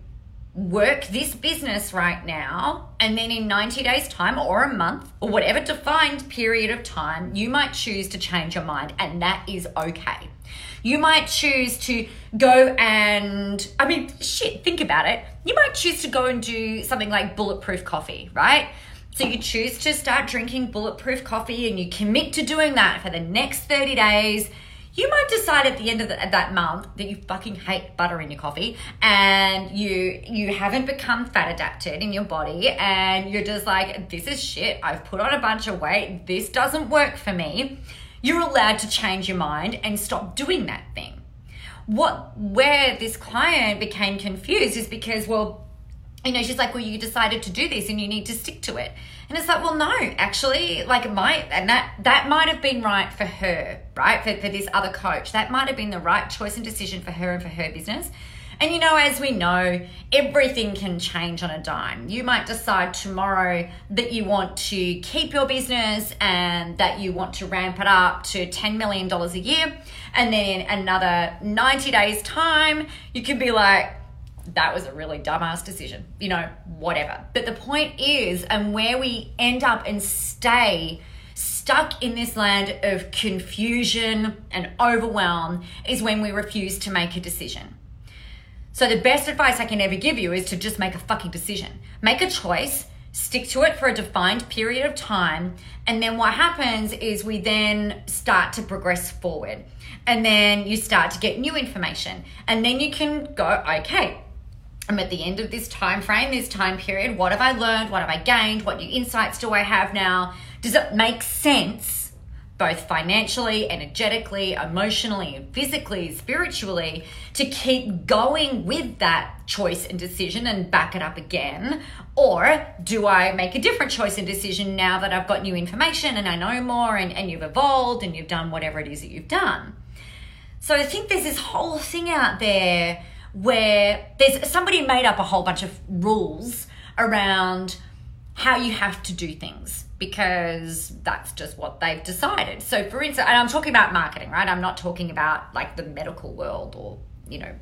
work 0.54 1.06
this 1.08 1.34
business 1.34 1.92
right 1.92 2.24
now, 2.24 2.90
and 3.00 3.18
then 3.18 3.30
in 3.30 3.48
90 3.48 3.82
days' 3.82 4.08
time 4.08 4.38
or 4.38 4.62
a 4.62 4.72
month 4.72 5.12
or 5.20 5.28
whatever 5.28 5.60
defined 5.60 6.28
period 6.28 6.70
of 6.70 6.82
time, 6.84 7.34
you 7.34 7.50
might 7.50 7.72
choose 7.72 8.08
to 8.08 8.18
change 8.18 8.54
your 8.54 8.64
mind, 8.64 8.94
and 8.98 9.20
that 9.20 9.44
is 9.48 9.66
okay. 9.76 10.30
You 10.82 10.98
might 10.98 11.26
choose 11.26 11.76
to 11.78 12.06
go 12.36 12.74
and, 12.78 13.66
I 13.78 13.88
mean, 13.88 14.12
shit, 14.20 14.62
think 14.62 14.80
about 14.80 15.08
it. 15.08 15.24
You 15.44 15.54
might 15.54 15.74
choose 15.74 16.02
to 16.02 16.08
go 16.08 16.26
and 16.26 16.42
do 16.42 16.84
something 16.84 17.08
like 17.08 17.36
bulletproof 17.36 17.84
coffee, 17.84 18.30
right? 18.32 18.68
So 19.14 19.22
you 19.22 19.38
choose 19.38 19.78
to 19.78 19.94
start 19.94 20.26
drinking 20.26 20.72
bulletproof 20.72 21.22
coffee 21.22 21.70
and 21.70 21.78
you 21.78 21.88
commit 21.88 22.32
to 22.32 22.42
doing 22.42 22.74
that 22.74 23.00
for 23.00 23.10
the 23.10 23.20
next 23.20 23.60
30 23.60 23.94
days. 23.94 24.50
You 24.92 25.08
might 25.08 25.26
decide 25.28 25.66
at 25.66 25.78
the 25.78 25.88
end 25.88 26.00
of, 26.00 26.08
the, 26.08 26.16
that 26.16 26.52
month 26.52 26.88
that 26.96 27.08
you 27.08 27.14
fucking 27.28 27.54
hate 27.54 27.96
butter 27.96 28.20
in 28.20 28.32
your 28.32 28.40
coffee 28.40 28.76
and 29.00 29.70
you 29.70 30.20
you 30.26 30.52
haven't 30.52 30.86
become 30.86 31.26
fat 31.26 31.54
adapted 31.54 32.02
in 32.02 32.12
your 32.12 32.24
body 32.24 32.70
and 32.70 33.30
you're 33.30 33.44
just 33.44 33.66
like 33.66 34.10
this 34.10 34.26
is 34.26 34.42
shit. 34.42 34.80
I've 34.82 35.04
put 35.04 35.20
on 35.20 35.32
a 35.32 35.38
bunch 35.38 35.68
of 35.68 35.80
weight. 35.80 36.26
This 36.26 36.48
doesn't 36.48 36.90
work 36.90 37.16
for 37.16 37.32
me. 37.32 37.78
You're 38.20 38.40
allowed 38.40 38.80
to 38.80 38.88
change 38.88 39.28
your 39.28 39.38
mind 39.38 39.78
and 39.84 39.98
stop 39.98 40.34
doing 40.34 40.66
that 40.66 40.86
thing. 40.96 41.20
What 41.86 42.36
where 42.36 42.96
this 42.98 43.16
client 43.16 43.78
became 43.78 44.18
confused 44.18 44.76
is 44.76 44.88
because 44.88 45.28
well 45.28 45.63
you 46.24 46.32
know, 46.32 46.42
she's 46.42 46.58
like, 46.58 46.74
well, 46.74 46.82
you 46.82 46.98
decided 46.98 47.42
to 47.44 47.50
do 47.50 47.68
this 47.68 47.88
and 47.88 48.00
you 48.00 48.08
need 48.08 48.26
to 48.26 48.32
stick 48.32 48.62
to 48.62 48.76
it. 48.76 48.92
And 49.28 49.38
it's 49.38 49.48
like, 49.48 49.62
well, 49.62 49.74
no, 49.74 49.92
actually, 50.18 50.84
like 50.84 51.06
it 51.06 51.12
might, 51.12 51.46
and 51.50 51.68
that, 51.68 51.94
that 52.00 52.28
might 52.28 52.48
have 52.48 52.62
been 52.62 52.82
right 52.82 53.12
for 53.12 53.24
her, 53.24 53.80
right? 53.96 54.22
For, 54.22 54.36
for 54.36 54.48
this 54.48 54.68
other 54.72 54.92
coach. 54.92 55.32
That 55.32 55.50
might 55.50 55.68
have 55.68 55.76
been 55.76 55.90
the 55.90 55.98
right 55.98 56.28
choice 56.28 56.56
and 56.56 56.64
decision 56.64 57.02
for 57.02 57.10
her 57.10 57.32
and 57.32 57.42
for 57.42 57.48
her 57.48 57.70
business. 57.72 58.10
And 58.60 58.72
you 58.72 58.78
know, 58.78 58.96
as 58.96 59.20
we 59.20 59.32
know, 59.32 59.80
everything 60.12 60.74
can 60.74 60.98
change 60.98 61.42
on 61.42 61.50
a 61.50 61.62
dime. 61.62 62.08
You 62.08 62.22
might 62.22 62.46
decide 62.46 62.94
tomorrow 62.94 63.68
that 63.90 64.12
you 64.12 64.24
want 64.24 64.56
to 64.56 65.00
keep 65.00 65.32
your 65.32 65.46
business 65.46 66.14
and 66.20 66.78
that 66.78 67.00
you 67.00 67.12
want 67.12 67.34
to 67.34 67.46
ramp 67.46 67.80
it 67.80 67.86
up 67.86 68.22
to 68.24 68.46
$10 68.46 68.76
million 68.76 69.12
a 69.12 69.26
year. 69.34 69.76
And 70.14 70.32
then 70.32 70.60
another 70.68 71.36
90 71.42 71.90
days' 71.90 72.22
time, 72.22 72.86
you 73.12 73.22
can 73.22 73.38
be 73.38 73.50
like, 73.50 73.92
that 74.52 74.74
was 74.74 74.86
a 74.86 74.92
really 74.92 75.18
dumbass 75.18 75.64
decision, 75.64 76.04
you 76.20 76.28
know, 76.28 76.48
whatever. 76.66 77.24
But 77.32 77.46
the 77.46 77.52
point 77.52 78.00
is, 78.00 78.44
and 78.44 78.74
where 78.74 78.98
we 78.98 79.32
end 79.38 79.64
up 79.64 79.84
and 79.86 80.02
stay 80.02 81.00
stuck 81.34 82.02
in 82.02 82.14
this 82.14 82.36
land 82.36 82.78
of 82.84 83.10
confusion 83.10 84.44
and 84.50 84.70
overwhelm 84.78 85.64
is 85.88 86.02
when 86.02 86.20
we 86.20 86.30
refuse 86.30 86.78
to 86.80 86.90
make 86.90 87.16
a 87.16 87.20
decision. 87.20 87.76
So, 88.72 88.88
the 88.88 89.00
best 89.00 89.28
advice 89.28 89.60
I 89.60 89.66
can 89.66 89.80
ever 89.80 89.94
give 89.94 90.18
you 90.18 90.32
is 90.32 90.46
to 90.46 90.56
just 90.56 90.78
make 90.78 90.94
a 90.94 90.98
fucking 90.98 91.30
decision. 91.30 91.80
Make 92.02 92.20
a 92.20 92.28
choice, 92.28 92.86
stick 93.12 93.48
to 93.50 93.62
it 93.62 93.76
for 93.76 93.86
a 93.86 93.94
defined 93.94 94.48
period 94.48 94.84
of 94.84 94.94
time, 94.94 95.54
and 95.86 96.02
then 96.02 96.16
what 96.16 96.34
happens 96.34 96.92
is 96.92 97.24
we 97.24 97.38
then 97.38 98.02
start 98.06 98.54
to 98.54 98.62
progress 98.62 99.10
forward. 99.10 99.64
And 100.06 100.24
then 100.24 100.66
you 100.66 100.76
start 100.76 101.12
to 101.12 101.18
get 101.18 101.38
new 101.38 101.56
information. 101.56 102.24
And 102.46 102.64
then 102.64 102.80
you 102.80 102.90
can 102.90 103.34
go, 103.34 103.62
okay, 103.80 104.23
I'm 104.88 104.98
at 104.98 105.08
the 105.08 105.24
end 105.24 105.40
of 105.40 105.50
this 105.50 105.66
time 105.68 106.02
frame, 106.02 106.30
this 106.30 106.48
time 106.48 106.76
period. 106.76 107.16
What 107.16 107.32
have 107.32 107.40
I 107.40 107.52
learned? 107.52 107.90
What 107.90 108.02
have 108.02 108.10
I 108.10 108.18
gained? 108.18 108.62
What 108.62 108.78
new 108.78 108.88
insights 108.88 109.38
do 109.38 109.50
I 109.50 109.60
have 109.60 109.94
now? 109.94 110.34
Does 110.60 110.74
it 110.74 110.94
make 110.94 111.22
sense 111.22 112.12
both 112.56 112.86
financially, 112.86 113.68
energetically, 113.68 114.52
emotionally, 114.52 115.48
physically, 115.52 116.14
spiritually, 116.14 117.04
to 117.32 117.46
keep 117.46 118.06
going 118.06 118.64
with 118.64 118.98
that 118.98 119.34
choice 119.46 119.86
and 119.86 119.98
decision 119.98 120.46
and 120.46 120.70
back 120.70 120.94
it 120.94 121.02
up 121.02 121.16
again? 121.16 121.82
Or 122.14 122.66
do 122.82 123.06
I 123.06 123.32
make 123.32 123.54
a 123.54 123.60
different 123.60 123.90
choice 123.90 124.18
and 124.18 124.26
decision 124.26 124.76
now 124.76 125.00
that 125.00 125.12
I've 125.12 125.26
got 125.26 125.42
new 125.42 125.54
information 125.54 126.16
and 126.16 126.28
I 126.28 126.36
know 126.36 126.62
more 126.62 126.96
and, 126.96 127.12
and 127.12 127.30
you've 127.30 127.42
evolved 127.42 128.04
and 128.04 128.14
you've 128.14 128.28
done 128.28 128.50
whatever 128.50 128.78
it 128.78 128.86
is 128.86 129.00
that 129.00 129.10
you've 129.10 129.28
done? 129.28 129.74
So 130.60 130.74
I 130.74 130.84
think 130.84 131.08
there's 131.08 131.24
this 131.24 131.38
whole 131.38 131.78
thing 131.78 132.08
out 132.08 132.38
there 132.38 133.02
where 133.34 134.06
there's 134.18 134.48
somebody 134.48 134.86
made 134.86 135.04
up 135.04 135.18
a 135.18 135.22
whole 135.22 135.42
bunch 135.42 135.62
of 135.62 135.78
rules 135.88 136.66
around 136.96 137.76
how 138.34 138.56
you 138.56 138.72
have 138.72 139.02
to 139.02 139.12
do 139.12 139.34
things 139.34 139.84
because 139.98 140.92
that's 141.02 141.32
just 141.32 141.56
what 141.56 141.80
they've 141.80 142.02
decided. 142.02 142.62
So, 142.62 142.88
for 142.88 143.02
instance, 143.02 143.28
and 143.28 143.36
I'm 143.36 143.48
talking 143.48 143.70
about 143.70 143.92
marketing, 143.92 144.30
right? 144.30 144.48
I'm 144.48 144.60
not 144.60 144.76
talking 144.76 145.10
about 145.10 145.54
like 145.54 145.76
the 145.76 145.84
medical 145.84 146.32
world 146.32 146.74
or, 146.76 146.98
you 147.28 147.38
know, 147.38 147.54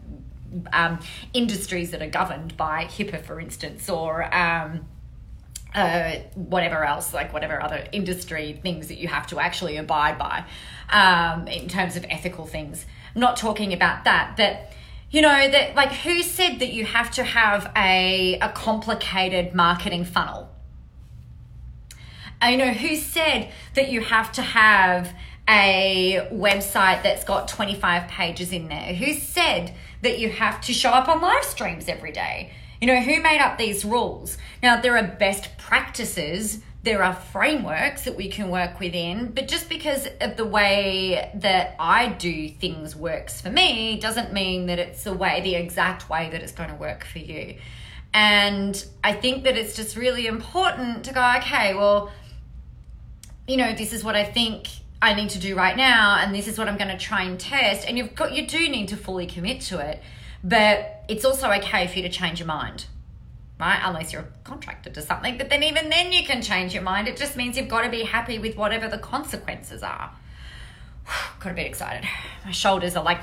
um, 0.72 0.98
industries 1.32 1.90
that 1.92 2.02
are 2.02 2.10
governed 2.10 2.56
by 2.56 2.84
HIPAA, 2.84 3.24
for 3.24 3.40
instance, 3.40 3.88
or 3.88 4.34
um, 4.34 4.86
uh, 5.74 6.16
whatever 6.34 6.84
else, 6.84 7.14
like 7.14 7.32
whatever 7.32 7.62
other 7.62 7.86
industry 7.92 8.58
things 8.62 8.88
that 8.88 8.98
you 8.98 9.08
have 9.08 9.26
to 9.28 9.40
actually 9.40 9.76
abide 9.76 10.18
by 10.18 10.44
um, 10.90 11.48
in 11.48 11.68
terms 11.68 11.96
of 11.96 12.04
ethical 12.10 12.46
things. 12.46 12.84
I'm 13.14 13.20
not 13.20 13.36
talking 13.36 13.72
about 13.72 14.04
that, 14.04 14.36
but 14.36 14.72
you 15.12 15.20
know 15.22 15.50
that 15.50 15.76
like 15.76 15.92
who 15.92 16.22
said 16.22 16.58
that 16.58 16.72
you 16.72 16.84
have 16.84 17.10
to 17.12 17.22
have 17.22 17.70
a 17.76 18.38
a 18.40 18.48
complicated 18.48 19.54
marketing 19.54 20.04
funnel 20.04 20.48
I 22.42 22.56
know 22.56 22.72
who 22.72 22.96
said 22.96 23.52
that 23.74 23.90
you 23.92 24.00
have 24.00 24.32
to 24.32 24.42
have 24.42 25.14
a 25.48 26.28
website 26.32 27.04
that's 27.04 27.22
got 27.22 27.46
25 27.46 28.08
pages 28.08 28.52
in 28.52 28.68
there? 28.68 28.94
Who 28.94 29.14
said 29.14 29.74
that 30.02 30.18
you 30.18 30.28
have 30.28 30.60
to 30.62 30.72
show 30.72 30.90
up 30.90 31.08
on 31.08 31.20
live 31.20 31.44
streams 31.44 31.88
every 31.88 32.10
day? 32.10 32.52
You 32.80 32.88
know, 32.88 33.00
who 33.00 33.22
made 33.22 33.40
up 33.40 33.58
these 33.58 33.84
rules? 33.84 34.38
Now, 34.60 34.80
there 34.80 34.96
are 34.96 35.06
best 35.06 35.56
practices, 35.56 36.58
there 36.82 37.02
are 37.02 37.14
frameworks 37.14 38.04
that 38.04 38.16
we 38.16 38.28
can 38.28 38.50
work 38.50 38.80
within, 38.80 39.30
but 39.32 39.46
just 39.46 39.68
because 39.68 40.08
of 40.20 40.36
the 40.36 40.44
way 40.44 41.30
that 41.34 41.76
I 41.78 42.08
do 42.08 42.48
things 42.48 42.96
works 42.96 43.40
for 43.40 43.50
me 43.50 44.00
doesn't 44.00 44.32
mean 44.32 44.66
that 44.66 44.80
it's 44.80 45.04
the 45.04 45.12
way, 45.12 45.40
the 45.42 45.54
exact 45.54 46.10
way 46.10 46.28
that 46.30 46.42
it's 46.42 46.52
going 46.52 46.70
to 46.70 46.74
work 46.74 47.04
for 47.04 47.20
you. 47.20 47.56
And 48.12 48.84
I 49.04 49.12
think 49.12 49.44
that 49.44 49.56
it's 49.56 49.76
just 49.76 49.96
really 49.96 50.26
important 50.26 51.04
to 51.04 51.14
go, 51.14 51.34
okay, 51.38 51.74
well, 51.74 52.10
you 53.46 53.56
know, 53.56 53.72
this 53.72 53.92
is 53.92 54.02
what 54.02 54.16
I 54.16 54.24
think 54.24 54.68
I 55.00 55.14
need 55.14 55.30
to 55.30 55.38
do 55.38 55.54
right 55.56 55.76
now, 55.76 56.16
and 56.18 56.34
this 56.34 56.46
is 56.48 56.58
what 56.58 56.68
I'm 56.68 56.76
going 56.76 56.90
to 56.90 56.98
try 56.98 57.22
and 57.22 57.38
test. 57.38 57.86
And 57.88 57.96
you've 57.96 58.14
got, 58.14 58.32
you 58.34 58.46
do 58.46 58.68
need 58.68 58.88
to 58.88 58.96
fully 58.96 59.26
commit 59.26 59.60
to 59.62 59.78
it, 59.78 60.02
but 60.42 61.04
it's 61.08 61.24
also 61.24 61.50
okay 61.52 61.86
for 61.86 61.98
you 61.98 62.02
to 62.02 62.08
change 62.08 62.40
your 62.40 62.46
mind, 62.46 62.86
right? 63.58 63.80
Unless 63.82 64.12
you're 64.12 64.28
contracted 64.44 64.94
to 64.94 65.02
something, 65.02 65.38
but 65.38 65.50
then 65.50 65.62
even 65.62 65.88
then 65.88 66.12
you 66.12 66.24
can 66.24 66.42
change 66.42 66.74
your 66.74 66.82
mind. 66.82 67.08
It 67.08 67.16
just 67.16 67.36
means 67.36 67.56
you've 67.56 67.68
got 67.68 67.82
to 67.82 67.90
be 67.90 68.02
happy 68.02 68.38
with 68.38 68.56
whatever 68.56 68.88
the 68.88 68.98
consequences 68.98 69.82
are. 69.82 70.10
got 71.40 71.52
a 71.52 71.54
bit 71.54 71.66
excited. 71.66 72.08
My 72.44 72.50
shoulders 72.50 72.96
are 72.96 73.04
like, 73.04 73.20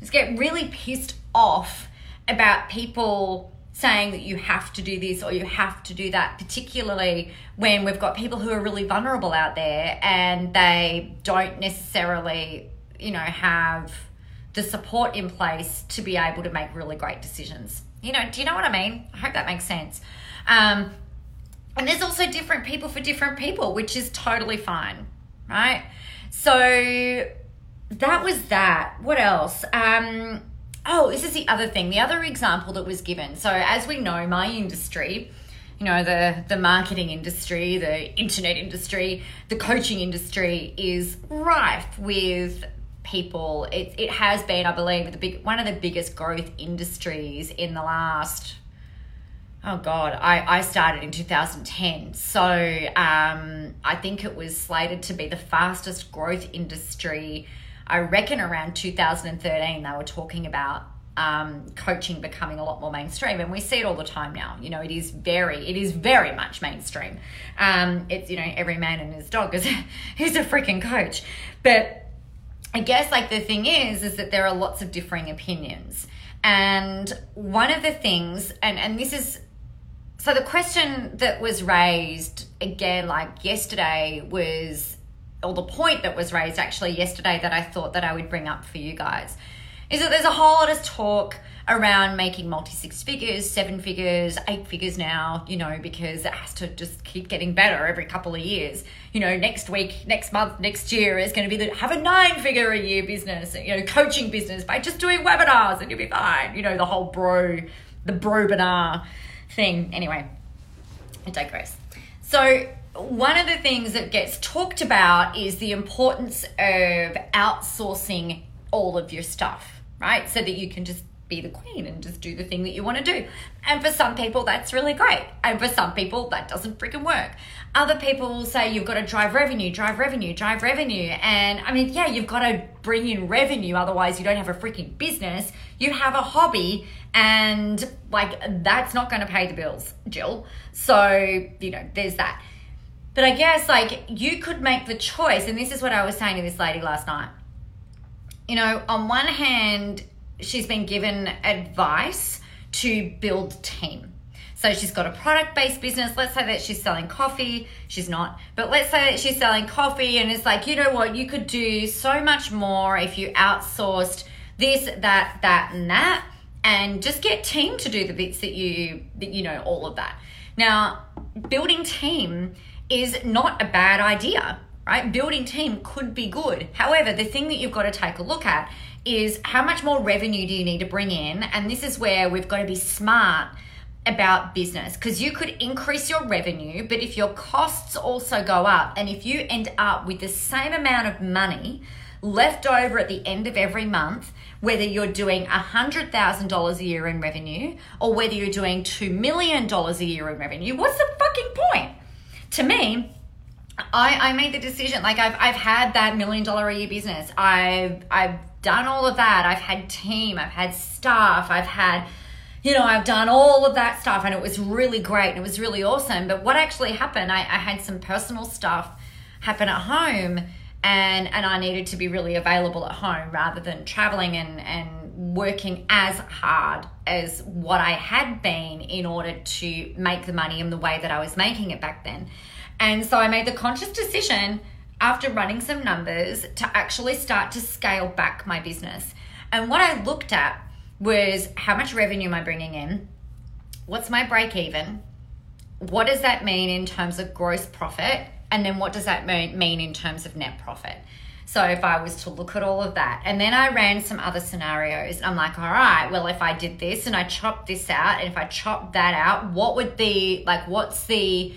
just 0.00 0.12
get 0.12 0.38
really 0.38 0.68
pissed 0.72 1.14
off 1.34 1.88
about 2.28 2.68
people 2.68 3.52
saying 3.72 4.10
that 4.10 4.20
you 4.20 4.36
have 4.36 4.72
to 4.74 4.82
do 4.82 5.00
this 5.00 5.22
or 5.22 5.32
you 5.32 5.44
have 5.44 5.82
to 5.84 5.94
do 5.94 6.10
that, 6.10 6.38
particularly 6.38 7.32
when 7.56 7.84
we've 7.84 7.98
got 7.98 8.16
people 8.16 8.38
who 8.38 8.50
are 8.50 8.60
really 8.60 8.84
vulnerable 8.84 9.32
out 9.32 9.54
there 9.54 9.98
and 10.02 10.52
they 10.54 11.14
don't 11.22 11.58
necessarily, 11.58 12.70
you 13.00 13.10
know, 13.10 13.18
have 13.18 13.92
the 14.52 14.62
support 14.62 15.16
in 15.16 15.30
place 15.30 15.84
to 15.88 16.02
be 16.02 16.16
able 16.16 16.42
to 16.42 16.50
make 16.50 16.74
really 16.74 16.96
great 16.96 17.22
decisions. 17.22 17.82
You 18.02 18.12
know, 18.12 18.28
do 18.30 18.40
you 18.40 18.46
know 18.46 18.54
what 18.54 18.64
I 18.64 18.72
mean? 18.72 19.06
I 19.14 19.18
hope 19.18 19.34
that 19.34 19.46
makes 19.46 19.64
sense. 19.64 20.00
Um, 20.46 20.90
and 21.76 21.88
there's 21.88 22.02
also 22.02 22.30
different 22.30 22.64
people 22.64 22.88
for 22.88 23.00
different 23.00 23.38
people, 23.38 23.74
which 23.74 23.96
is 23.96 24.10
totally 24.10 24.56
fine, 24.56 25.06
right? 25.48 25.84
So 26.30 27.26
that 27.90 28.24
was 28.24 28.42
that. 28.48 28.96
What 29.00 29.18
else? 29.18 29.64
Um, 29.72 30.42
Oh, 30.84 31.10
this 31.10 31.22
is 31.22 31.32
the 31.32 31.46
other 31.46 31.68
thing. 31.68 31.90
The 31.90 32.00
other 32.00 32.22
example 32.24 32.72
that 32.72 32.84
was 32.84 33.02
given. 33.02 33.36
So, 33.36 33.50
as 33.50 33.86
we 33.86 33.98
know, 33.98 34.26
my 34.26 34.50
industry, 34.50 35.30
you 35.78 35.86
know, 35.86 36.02
the 36.02 36.44
the 36.48 36.56
marketing 36.56 37.10
industry, 37.10 37.78
the 37.78 38.12
internet 38.18 38.56
industry, 38.56 39.22
the 39.48 39.56
coaching 39.56 40.00
industry 40.00 40.74
is 40.76 41.16
rife 41.28 41.98
with 41.98 42.64
people. 43.12 43.68
It 43.70 43.94
it 43.98 44.10
has 44.10 44.42
been, 44.42 44.66
I 44.66 44.72
believe, 44.72 45.12
the 45.12 45.18
big 45.18 45.44
one 45.44 45.60
of 45.60 45.66
the 45.66 45.78
biggest 45.80 46.16
growth 46.16 46.50
industries 46.58 47.50
in 47.50 47.74
the 47.74 47.82
last. 47.82 48.56
Oh 49.64 49.76
God, 49.76 50.18
I, 50.20 50.58
I 50.58 50.60
started 50.62 51.04
in 51.04 51.12
2010. 51.12 52.14
So 52.14 52.42
um, 52.42 53.74
I 53.84 53.94
think 53.94 54.24
it 54.24 54.34
was 54.34 54.56
slated 54.56 55.04
to 55.04 55.12
be 55.12 55.28
the 55.28 55.36
fastest 55.36 56.10
growth 56.10 56.48
industry 56.52 57.46
I 57.86 57.98
reckon 57.98 58.40
around 58.40 58.74
2013 58.74 59.82
they 59.82 59.90
were 59.90 60.02
talking 60.02 60.46
about 60.46 60.84
um, 61.14 61.66
coaching 61.76 62.22
becoming 62.22 62.58
a 62.58 62.64
lot 62.64 62.80
more 62.80 62.90
mainstream, 62.90 63.38
and 63.40 63.52
we 63.52 63.60
see 63.60 63.80
it 63.80 63.84
all 63.84 63.94
the 63.94 64.02
time 64.02 64.32
now. 64.32 64.56
You 64.62 64.70
know, 64.70 64.80
it 64.80 64.90
is 64.90 65.10
very, 65.10 65.68
it 65.68 65.76
is 65.76 65.92
very 65.92 66.34
much 66.34 66.62
mainstream. 66.62 67.18
Um, 67.58 68.06
it's 68.08 68.30
you 68.30 68.38
know 68.38 68.50
every 68.56 68.78
man 68.78 68.98
and 68.98 69.12
his 69.12 69.28
dog 69.28 69.54
is 69.54 69.66
is 70.18 70.36
a 70.36 70.44
freaking 70.44 70.80
coach, 70.80 71.22
but 71.62 72.01
I 72.74 72.80
guess 72.80 73.10
like 73.10 73.30
the 73.30 73.40
thing 73.40 73.66
is, 73.66 74.02
is 74.02 74.16
that 74.16 74.30
there 74.30 74.46
are 74.46 74.54
lots 74.54 74.82
of 74.82 74.92
differing 74.92 75.30
opinions, 75.30 76.06
and 76.42 77.12
one 77.34 77.70
of 77.70 77.82
the 77.82 77.92
things, 77.92 78.52
and 78.62 78.78
and 78.78 78.98
this 78.98 79.12
is 79.12 79.40
so 80.18 80.32
the 80.32 80.42
question 80.42 81.16
that 81.18 81.40
was 81.40 81.62
raised 81.62 82.46
again, 82.60 83.08
like 83.08 83.44
yesterday, 83.44 84.26
was 84.28 84.96
or 85.42 85.52
the 85.54 85.62
point 85.62 86.04
that 86.04 86.16
was 86.16 86.32
raised 86.32 86.58
actually 86.58 86.90
yesterday 86.90 87.38
that 87.42 87.52
I 87.52 87.62
thought 87.62 87.94
that 87.94 88.04
I 88.04 88.12
would 88.12 88.30
bring 88.30 88.48
up 88.48 88.64
for 88.64 88.78
you 88.78 88.94
guys 88.94 89.36
is 89.90 90.00
that 90.00 90.10
there's 90.10 90.24
a 90.24 90.30
whole 90.30 90.54
lot 90.54 90.70
of 90.70 90.82
talk 90.82 91.38
around 91.68 92.16
making 92.16 92.48
multi 92.48 92.72
six 92.72 93.02
figures, 93.02 93.48
seven 93.48 93.80
figures, 93.80 94.36
eight 94.48 94.66
figures 94.66 94.98
now, 94.98 95.44
you 95.48 95.56
know, 95.56 95.78
because 95.80 96.24
it 96.24 96.32
has 96.32 96.54
to 96.54 96.66
just 96.68 97.04
keep 97.04 97.28
getting 97.28 97.54
better 97.54 97.86
every 97.86 98.04
couple 98.04 98.34
of 98.34 98.40
years. 98.40 98.84
You 99.12 99.20
know, 99.20 99.36
next 99.36 99.70
week, 99.70 100.04
next 100.06 100.32
month, 100.32 100.58
next 100.60 100.92
year 100.92 101.18
is 101.18 101.32
going 101.32 101.48
to 101.48 101.56
be 101.56 101.64
the 101.64 101.74
have 101.74 101.92
a 101.92 102.00
nine 102.00 102.40
figure 102.40 102.70
a 102.70 102.78
year 102.78 103.04
business, 103.04 103.54
you 103.54 103.76
know, 103.76 103.82
coaching 103.84 104.30
business 104.30 104.64
by 104.64 104.78
just 104.78 104.98
doing 104.98 105.20
webinars 105.20 105.80
and 105.80 105.90
you'll 105.90 105.98
be 105.98 106.08
fine. 106.08 106.54
You 106.56 106.62
know, 106.62 106.76
the 106.76 106.86
whole 106.86 107.04
bro, 107.04 107.60
the 108.04 108.12
bro 108.12 108.46
banar 108.46 109.06
thing. 109.50 109.90
Anyway, 109.92 110.28
I 111.26 111.30
digress. 111.30 111.76
So 112.22 112.68
one 112.94 113.38
of 113.38 113.46
the 113.46 113.56
things 113.56 113.92
that 113.92 114.10
gets 114.10 114.38
talked 114.40 114.82
about 114.82 115.36
is 115.36 115.56
the 115.58 115.72
importance 115.72 116.44
of 116.44 117.16
outsourcing 117.32 118.42
all 118.70 118.98
of 118.98 119.12
your 119.12 119.22
stuff, 119.22 119.80
right? 120.00 120.28
So 120.28 120.40
that 120.40 120.50
you 120.50 120.68
can 120.68 120.84
just 120.84 121.04
be 121.34 121.40
the 121.40 121.48
queen 121.48 121.86
and 121.86 122.02
just 122.02 122.20
do 122.20 122.36
the 122.36 122.44
thing 122.44 122.62
that 122.64 122.72
you 122.72 122.84
want 122.84 122.98
to 122.98 123.04
do. 123.04 123.26
And 123.66 123.82
for 123.82 123.90
some 123.90 124.14
people, 124.14 124.44
that's 124.44 124.72
really 124.74 124.92
great. 124.92 125.24
And 125.42 125.58
for 125.58 125.68
some 125.68 125.94
people, 125.94 126.28
that 126.28 126.46
doesn't 126.46 126.78
freaking 126.78 127.04
work. 127.04 127.32
Other 127.74 127.96
people 127.96 128.28
will 128.28 128.44
say 128.44 128.72
you've 128.72 128.84
got 128.84 128.94
to 128.94 129.06
drive 129.06 129.32
revenue, 129.32 129.72
drive 129.72 129.98
revenue, 129.98 130.34
drive 130.34 130.62
revenue. 130.62 131.08
And 131.22 131.60
I 131.60 131.72
mean, 131.72 131.88
yeah, 131.88 132.06
you've 132.06 132.26
got 132.26 132.40
to 132.40 132.62
bring 132.82 133.08
in 133.08 133.28
revenue, 133.28 133.76
otherwise, 133.76 134.18
you 134.18 134.24
don't 134.24 134.36
have 134.36 134.50
a 134.50 134.54
freaking 134.54 134.98
business. 134.98 135.50
You 135.78 135.92
have 135.92 136.14
a 136.14 136.20
hobby, 136.20 136.86
and 137.14 137.88
like 138.10 138.38
that's 138.62 138.92
not 138.92 139.08
going 139.08 139.20
to 139.20 139.26
pay 139.26 139.46
the 139.46 139.54
bills, 139.54 139.94
Jill. 140.08 140.46
So, 140.72 141.48
you 141.60 141.70
know, 141.70 141.88
there's 141.94 142.16
that. 142.16 142.42
But 143.14 143.24
I 143.24 143.34
guess 143.34 143.68
like 143.68 144.04
you 144.08 144.38
could 144.38 144.60
make 144.60 144.86
the 144.86 144.96
choice, 144.96 145.48
and 145.48 145.56
this 145.56 145.72
is 145.72 145.80
what 145.80 145.92
I 145.92 146.04
was 146.04 146.16
saying 146.16 146.36
to 146.36 146.42
this 146.42 146.58
lady 146.58 146.82
last 146.82 147.06
night. 147.06 147.30
You 148.48 148.56
know, 148.56 148.82
on 148.86 149.08
one 149.08 149.26
hand, 149.26 150.04
she's 150.42 150.66
been 150.66 150.86
given 150.86 151.26
advice 151.26 152.40
to 152.72 153.10
build 153.20 153.62
team. 153.62 154.12
So 154.62 154.72
she's 154.74 154.92
got 154.92 155.06
a 155.06 155.10
product 155.10 155.56
based 155.56 155.80
business. 155.80 156.16
Let's 156.16 156.34
say 156.34 156.46
that 156.46 156.60
she's 156.60 156.80
selling 156.80 157.08
coffee. 157.08 157.66
She's 157.88 158.08
not, 158.08 158.38
but 158.54 158.70
let's 158.70 158.90
say 158.90 159.10
that 159.10 159.18
she's 159.18 159.36
selling 159.36 159.66
coffee 159.66 160.18
and 160.18 160.30
it's 160.30 160.46
like, 160.46 160.68
you 160.68 160.76
know 160.76 160.92
what, 160.92 161.16
you 161.16 161.26
could 161.26 161.48
do 161.48 161.88
so 161.88 162.20
much 162.20 162.52
more 162.52 162.96
if 162.96 163.18
you 163.18 163.30
outsourced 163.30 164.22
this, 164.58 164.84
that, 164.84 165.38
that, 165.42 165.70
and 165.74 165.90
that, 165.90 166.24
and 166.62 167.02
just 167.02 167.22
get 167.22 167.42
team 167.42 167.76
to 167.78 167.88
do 167.88 168.06
the 168.06 168.12
bits 168.12 168.38
that 168.38 168.52
you, 168.52 169.02
that 169.18 169.30
you 169.30 169.42
know, 169.42 169.60
all 169.64 169.84
of 169.84 169.96
that. 169.96 170.16
Now, 170.56 171.06
building 171.48 171.82
team 171.82 172.54
is 172.88 173.24
not 173.24 173.60
a 173.60 173.64
bad 173.64 174.00
idea, 174.00 174.60
right? 174.86 175.10
Building 175.10 175.44
team 175.44 175.80
could 175.82 176.14
be 176.14 176.28
good. 176.28 176.68
However, 176.72 177.12
the 177.12 177.24
thing 177.24 177.48
that 177.48 177.56
you've 177.56 177.72
got 177.72 177.82
to 177.82 177.90
take 177.90 178.18
a 178.18 178.22
look 178.22 178.46
at 178.46 178.70
is 179.04 179.40
how 179.44 179.64
much 179.64 179.82
more 179.82 180.00
revenue 180.00 180.46
do 180.46 180.54
you 180.54 180.64
need 180.64 180.78
to 180.78 180.86
bring 180.86 181.10
in? 181.10 181.42
And 181.42 181.70
this 181.70 181.82
is 181.82 181.98
where 181.98 182.28
we've 182.28 182.48
got 182.48 182.58
to 182.58 182.66
be 182.66 182.74
smart 182.76 183.48
about 184.04 184.54
business 184.54 184.96
because 184.96 185.22
you 185.22 185.32
could 185.32 185.50
increase 185.60 186.10
your 186.10 186.26
revenue, 186.26 186.86
but 186.88 186.98
if 186.98 187.16
your 187.16 187.28
costs 187.28 187.96
also 187.96 188.42
go 188.42 188.66
up, 188.66 188.94
and 188.96 189.08
if 189.08 189.24
you 189.24 189.46
end 189.48 189.70
up 189.78 190.06
with 190.06 190.20
the 190.20 190.28
same 190.28 190.72
amount 190.72 191.06
of 191.06 191.20
money 191.20 191.82
left 192.20 192.66
over 192.66 192.98
at 192.98 193.08
the 193.08 193.24
end 193.26 193.46
of 193.46 193.56
every 193.56 193.84
month, 193.84 194.32
whether 194.60 194.82
you're 194.82 195.08
doing 195.08 195.44
$100,000 195.46 196.78
a 196.78 196.84
year 196.84 197.06
in 197.08 197.20
revenue 197.20 197.76
or 198.00 198.14
whether 198.14 198.34
you're 198.34 198.50
doing 198.50 198.84
$2 198.84 199.12
million 199.12 199.72
a 199.72 199.92
year 200.04 200.30
in 200.30 200.38
revenue, 200.38 200.76
what's 200.76 200.96
the 200.98 201.06
fucking 201.18 201.48
point? 201.54 201.92
To 202.52 202.62
me, 202.62 203.12
I, 203.92 204.30
I 204.30 204.32
made 204.34 204.54
the 204.54 204.60
decision 204.60 205.02
like 205.02 205.18
I've, 205.18 205.34
I've 205.38 205.56
had 205.56 205.94
that 205.94 206.16
million 206.16 206.44
dollar 206.44 206.68
a 206.68 206.74
year 206.74 206.88
business. 206.88 207.30
I've, 207.36 208.04
I've 208.10 208.38
done 208.62 208.86
all 208.86 209.06
of 209.06 209.16
that. 209.16 209.44
I've 209.44 209.58
had 209.58 209.90
team, 209.90 210.38
I've 210.38 210.50
had 210.50 210.74
staff, 210.74 211.50
I've 211.50 211.66
had 211.66 212.06
you 212.62 212.72
know, 212.74 212.84
I've 212.84 213.04
done 213.04 213.28
all 213.28 213.66
of 213.66 213.74
that 213.74 214.00
stuff 214.00 214.24
and 214.24 214.32
it 214.32 214.40
was 214.40 214.56
really 214.58 215.00
great 215.00 215.30
and 215.30 215.38
it 215.38 215.42
was 215.42 215.58
really 215.58 215.82
awesome. 215.82 216.28
But 216.28 216.44
what 216.44 216.54
actually 216.54 216.92
happened, 216.92 217.32
I, 217.32 217.38
I 217.38 217.58
had 217.58 217.80
some 217.80 217.98
personal 217.98 218.44
stuff 218.44 218.88
happen 219.40 219.68
at 219.68 219.80
home 219.80 220.38
and 220.84 221.28
and 221.32 221.46
I 221.46 221.58
needed 221.58 221.86
to 221.88 221.96
be 221.96 222.08
really 222.08 222.36
available 222.36 222.86
at 222.86 222.92
home 222.92 223.30
rather 223.32 223.60
than 223.60 223.84
traveling 223.84 224.36
and, 224.36 224.60
and 224.60 225.34
working 225.36 225.86
as 225.88 226.18
hard 226.18 226.86
as 227.06 227.42
what 227.42 227.80
I 227.80 227.92
had 227.92 228.42
been 228.42 228.80
in 228.80 229.06
order 229.06 229.38
to 229.38 229.94
make 229.96 230.26
the 230.26 230.32
money 230.32 230.60
in 230.60 230.70
the 230.70 230.76
way 230.76 230.98
that 231.02 231.10
I 231.10 231.18
was 231.20 231.36
making 231.36 231.70
it 231.70 231.80
back 231.80 232.04
then. 232.04 232.28
And 232.80 233.04
so 233.04 233.18
I 233.18 233.28
made 233.28 233.46
the 233.46 233.52
conscious 233.52 233.92
decision 233.92 234.60
after 235.02 235.28
running 235.30 235.60
some 235.60 235.82
numbers 235.82 236.46
to 236.54 236.76
actually 236.76 237.14
start 237.14 237.50
to 237.50 237.60
scale 237.60 238.06
back 238.06 238.46
my 238.46 238.60
business. 238.60 239.12
And 239.50 239.68
what 239.68 239.80
I 239.80 240.00
looked 240.04 240.32
at 240.32 240.62
was 241.00 241.48
how 241.56 241.76
much 241.76 241.92
revenue 241.92 242.28
am 242.28 242.34
I 242.34 242.42
bringing 242.42 242.74
in? 242.74 243.08
What's 243.84 244.08
my 244.08 244.24
break 244.24 244.54
even? 244.54 245.02
What 245.80 246.06
does 246.06 246.20
that 246.20 246.44
mean 246.44 246.70
in 246.70 246.86
terms 246.86 247.18
of 247.18 247.34
gross 247.34 247.66
profit? 247.66 248.28
And 248.52 248.64
then 248.64 248.78
what 248.78 248.92
does 248.92 249.06
that 249.06 249.26
mean 249.26 249.80
in 249.80 249.92
terms 249.92 250.24
of 250.24 250.36
net 250.36 250.60
profit? 250.60 250.96
So 251.46 251.64
if 251.64 251.82
I 251.82 252.00
was 252.00 252.22
to 252.22 252.30
look 252.30 252.54
at 252.54 252.62
all 252.62 252.80
of 252.80 252.94
that, 252.94 253.22
and 253.26 253.40
then 253.40 253.52
I 253.52 253.74
ran 253.74 254.02
some 254.02 254.20
other 254.20 254.40
scenarios, 254.40 255.20
I'm 255.20 255.34
like, 255.34 255.58
all 255.58 255.70
right, 255.70 256.08
well, 256.12 256.28
if 256.28 256.40
I 256.40 256.56
did 256.56 256.78
this 256.78 257.06
and 257.06 257.16
I 257.16 257.24
chopped 257.24 257.66
this 257.66 257.90
out, 257.90 258.20
and 258.20 258.28
if 258.28 258.38
I 258.38 258.44
chopped 258.44 258.92
that 258.92 259.14
out, 259.14 259.52
what 259.52 259.74
would 259.74 259.96
be 259.96 260.44
like? 260.46 260.68
What's 260.68 261.04
the 261.06 261.52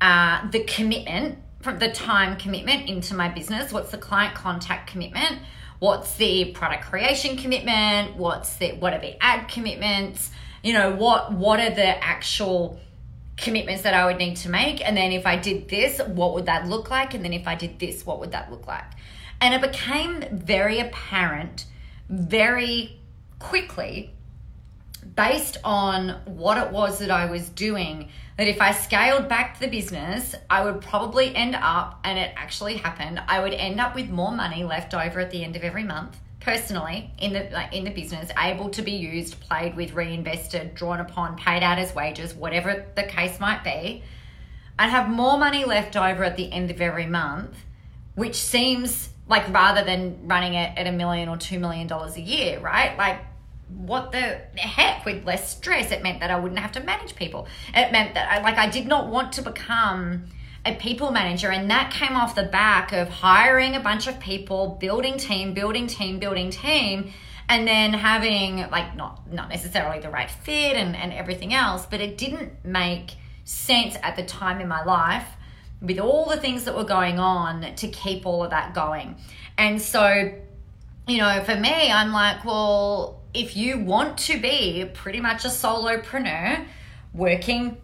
uh, 0.00 0.48
the 0.50 0.64
commitment 0.64 1.38
from 1.64 1.80
the 1.80 1.90
time 1.90 2.36
commitment 2.36 2.88
into 2.88 3.14
my 3.14 3.28
business? 3.28 3.72
What's 3.72 3.90
the 3.90 3.98
client 3.98 4.34
contact 4.34 4.88
commitment? 4.90 5.40
what's 5.84 6.14
the 6.14 6.46
product 6.52 6.86
creation 6.86 7.36
commitment? 7.36 8.16
What's 8.16 8.56
the 8.56 8.72
what 8.72 8.94
are 8.94 9.00
the 9.00 9.22
ad 9.22 9.48
commitments? 9.48 10.30
You 10.62 10.72
know 10.72 10.94
what 10.94 11.32
what 11.32 11.60
are 11.60 11.70
the 11.70 12.02
actual 12.02 12.80
commitments 13.36 13.82
that 13.82 13.92
i 13.92 14.06
would 14.06 14.16
need 14.16 14.36
to 14.36 14.48
make? 14.48 14.86
And 14.86 14.96
then 14.96 15.12
if 15.12 15.26
i 15.26 15.36
did 15.36 15.68
this 15.68 16.00
what 16.00 16.34
would 16.34 16.46
that 16.46 16.66
look 16.66 16.90
like? 16.90 17.12
And 17.12 17.22
then 17.22 17.34
if 17.34 17.46
i 17.46 17.54
did 17.54 17.78
this 17.78 18.06
what 18.06 18.18
would 18.20 18.32
that 18.32 18.50
look 18.50 18.66
like? 18.66 18.84
And 19.42 19.52
it 19.52 19.60
became 19.60 20.24
very 20.32 20.80
apparent 20.80 21.66
very 22.08 22.98
quickly 23.38 24.13
based 25.16 25.58
on 25.64 26.20
what 26.24 26.58
it 26.58 26.72
was 26.72 26.98
that 26.98 27.10
I 27.10 27.26
was 27.26 27.48
doing, 27.50 28.08
that 28.36 28.48
if 28.48 28.60
I 28.60 28.72
scaled 28.72 29.28
back 29.28 29.60
the 29.60 29.68
business, 29.68 30.34
I 30.50 30.64
would 30.64 30.80
probably 30.80 31.34
end 31.34 31.54
up, 31.54 32.00
and 32.04 32.18
it 32.18 32.32
actually 32.36 32.76
happened, 32.76 33.20
I 33.28 33.40
would 33.40 33.54
end 33.54 33.80
up 33.80 33.94
with 33.94 34.10
more 34.10 34.32
money 34.32 34.64
left 34.64 34.94
over 34.94 35.20
at 35.20 35.30
the 35.30 35.44
end 35.44 35.56
of 35.56 35.62
every 35.62 35.84
month 35.84 36.18
personally 36.40 37.10
in 37.16 37.32
the 37.32 37.48
like 37.52 37.72
in 37.72 37.84
the 37.84 37.90
business 37.90 38.30
able 38.38 38.68
to 38.68 38.82
be 38.82 38.90
used 38.90 39.40
played 39.40 39.74
with 39.74 39.94
reinvested 39.94 40.74
drawn 40.74 41.00
upon 41.00 41.34
paid 41.38 41.62
out 41.62 41.78
as 41.78 41.94
wages 41.94 42.34
whatever 42.34 42.84
the 42.96 43.02
case 43.02 43.40
might 43.40 43.64
be 43.64 44.02
i'd 44.78 44.90
have 44.90 45.08
more 45.08 45.38
money 45.38 45.64
left 45.64 45.96
over 45.96 46.22
at 46.22 46.36
the 46.36 46.52
end 46.52 46.70
of 46.70 46.82
every 46.82 47.06
month 47.06 47.56
which 48.14 48.34
seems 48.34 49.08
like 49.26 49.48
rather 49.52 49.84
than 49.84 50.28
running 50.28 50.54
it 50.54 50.76
at 50.76 50.86
a 50.86 50.92
million 50.92 51.28
or 51.28 51.36
two 51.36 51.58
million 51.58 51.86
dollars 51.86 52.16
a 52.16 52.20
year 52.20 52.58
right? 52.60 52.96
Like 52.98 53.20
what 53.68 54.12
the 54.12 54.40
heck? 54.56 55.04
With 55.04 55.24
less 55.24 55.56
stress. 55.56 55.90
It 55.90 56.02
meant 56.02 56.20
that 56.20 56.30
i 56.30 56.38
wouldn't 56.38 56.60
have 56.60 56.72
to 56.72 56.80
manage 56.80 57.16
people. 57.16 57.46
It 57.74 57.92
meant 57.92 58.14
that 58.14 58.30
i 58.30 58.42
like 58.42 58.56
i 58.56 58.68
did 58.68 58.86
not 58.86 59.08
want 59.08 59.32
to 59.34 59.42
become 59.42 60.24
a 60.66 60.74
people 60.74 61.10
manager 61.10 61.50
and 61.50 61.70
that 61.70 61.92
came 61.92 62.16
off 62.16 62.34
the 62.34 62.44
back 62.44 62.92
of 62.92 63.08
hiring 63.08 63.76
a 63.76 63.80
bunch 63.80 64.06
of 64.06 64.18
people 64.18 64.78
building 64.80 65.18
team 65.18 65.52
building 65.52 65.86
team 65.86 66.18
building 66.18 66.48
team 66.48 67.12
and 67.50 67.68
then 67.68 67.92
having 67.92 68.58
like 68.70 68.96
not 68.96 69.30
not 69.30 69.50
necessarily 69.50 70.00
the 70.00 70.08
right 70.08 70.30
fit 70.30 70.74
and, 70.74 70.96
and 70.96 71.12
everything 71.12 71.52
else 71.52 71.84
but 71.84 72.00
it 72.00 72.16
didn't 72.16 72.64
make 72.64 73.10
sense 73.44 73.96
at 74.02 74.16
the 74.16 74.24
time 74.24 74.58
in 74.58 74.66
my 74.66 74.82
life 74.84 75.26
with 75.82 75.98
all 75.98 76.24
the 76.30 76.38
things 76.38 76.64
that 76.64 76.74
were 76.74 76.84
going 76.84 77.18
on 77.18 77.74
to 77.74 77.86
keep 77.88 78.24
all 78.24 78.42
of 78.42 78.48
that 78.48 78.72
going. 78.72 79.16
And 79.58 79.82
so 79.82 80.32
you 81.06 81.18
know 81.18 81.42
for 81.44 81.56
me 81.56 81.90
i'm 81.90 82.12
like 82.12 82.44
well 82.44 83.20
if 83.34 83.56
you 83.56 83.78
want 83.78 84.16
to 84.16 84.40
be 84.40 84.88
pretty 84.94 85.20
much 85.20 85.44
a 85.44 85.48
solopreneur 85.48 86.64
working 87.12 87.76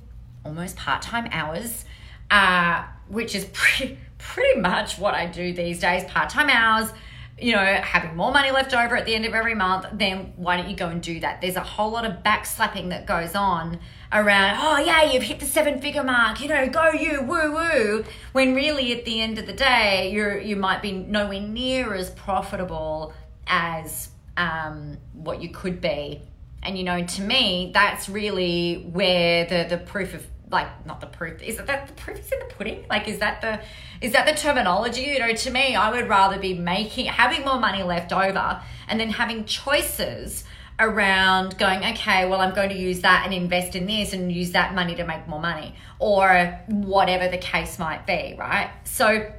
almost 0.44 0.76
part-time 0.76 1.28
hours 1.32 1.84
uh, 2.30 2.84
which 3.08 3.34
is 3.34 3.44
pretty, 3.52 3.98
pretty 4.18 4.60
much 4.60 4.98
what 4.98 5.14
i 5.14 5.26
do 5.26 5.52
these 5.52 5.80
days 5.80 6.04
part-time 6.04 6.48
hours 6.48 6.92
you 7.40 7.52
know 7.52 7.64
having 7.64 8.14
more 8.16 8.32
money 8.32 8.50
left 8.50 8.74
over 8.74 8.96
at 8.96 9.06
the 9.06 9.14
end 9.14 9.24
of 9.24 9.34
every 9.34 9.54
month 9.54 9.86
then 9.92 10.32
why 10.36 10.56
don't 10.56 10.68
you 10.68 10.76
go 10.76 10.88
and 10.88 11.02
do 11.02 11.20
that? 11.20 11.40
There's 11.40 11.56
a 11.56 11.60
whole 11.60 11.90
lot 11.90 12.04
of 12.04 12.22
backslapping 12.22 12.90
that 12.90 13.06
goes 13.06 13.34
on 13.34 13.78
around 14.12 14.58
oh 14.60 14.78
yeah 14.78 15.10
you've 15.10 15.22
hit 15.22 15.40
the 15.40 15.46
seven 15.46 15.80
figure 15.80 16.02
mark 16.02 16.40
you 16.40 16.48
know 16.48 16.68
go 16.68 16.90
you 16.90 17.22
woo 17.22 17.52
woo 17.52 18.04
when 18.32 18.54
really 18.54 18.92
at 18.92 19.04
the 19.04 19.20
end 19.20 19.38
of 19.38 19.46
the 19.46 19.52
day 19.52 20.10
you're 20.12 20.38
you 20.38 20.56
might 20.56 20.82
be 20.82 20.92
nowhere 20.92 21.40
near 21.40 21.94
as 21.94 22.10
profitable 22.10 23.12
as 23.46 24.10
um, 24.36 24.98
what 25.12 25.42
you 25.42 25.50
could 25.50 25.80
be. 25.80 26.22
And 26.62 26.76
you 26.76 26.84
know, 26.84 27.04
to 27.04 27.22
me, 27.22 27.70
that's 27.72 28.08
really 28.08 28.88
where 28.92 29.46
the 29.46 29.76
the 29.76 29.78
proof 29.78 30.14
of 30.14 30.26
like 30.50 30.84
not 30.84 31.00
the 31.00 31.06
proof 31.06 31.40
is 31.42 31.56
that 31.58 31.86
the 31.86 31.92
proof 31.94 32.18
is 32.18 32.32
in 32.32 32.38
the 32.40 32.54
pudding? 32.54 32.84
Like 32.90 33.08
is 33.08 33.18
that 33.18 33.40
the 33.40 33.60
is 34.04 34.12
that 34.12 34.26
the 34.26 34.32
terminology? 34.32 35.02
You 35.02 35.18
know 35.18 35.32
to 35.32 35.50
me 35.50 35.76
i 35.76 35.90
would 35.90 36.08
rather 36.08 36.38
be 36.38 36.54
making 36.54 37.06
having 37.06 37.44
more 37.44 37.58
money 37.58 37.82
left 37.82 38.12
over 38.12 38.60
and 38.88 38.98
then 38.98 39.10
having 39.10 39.44
choices 39.44 40.44
around 40.78 41.58
going 41.58 41.84
okay 41.84 42.26
well 42.26 42.40
i'm 42.40 42.54
going 42.54 42.70
to 42.70 42.76
use 42.76 43.00
that 43.00 43.22
and 43.24 43.34
invest 43.34 43.76
in 43.76 43.86
this 43.86 44.12
and 44.12 44.32
use 44.32 44.52
that 44.52 44.74
money 44.74 44.94
to 44.94 45.04
make 45.04 45.26
more 45.28 45.40
money 45.40 45.74
or 45.98 46.58
whatever 46.68 47.28
the 47.28 47.38
case 47.38 47.78
might 47.78 48.06
be 48.06 48.34
right? 48.38 48.70
So 48.84 49.30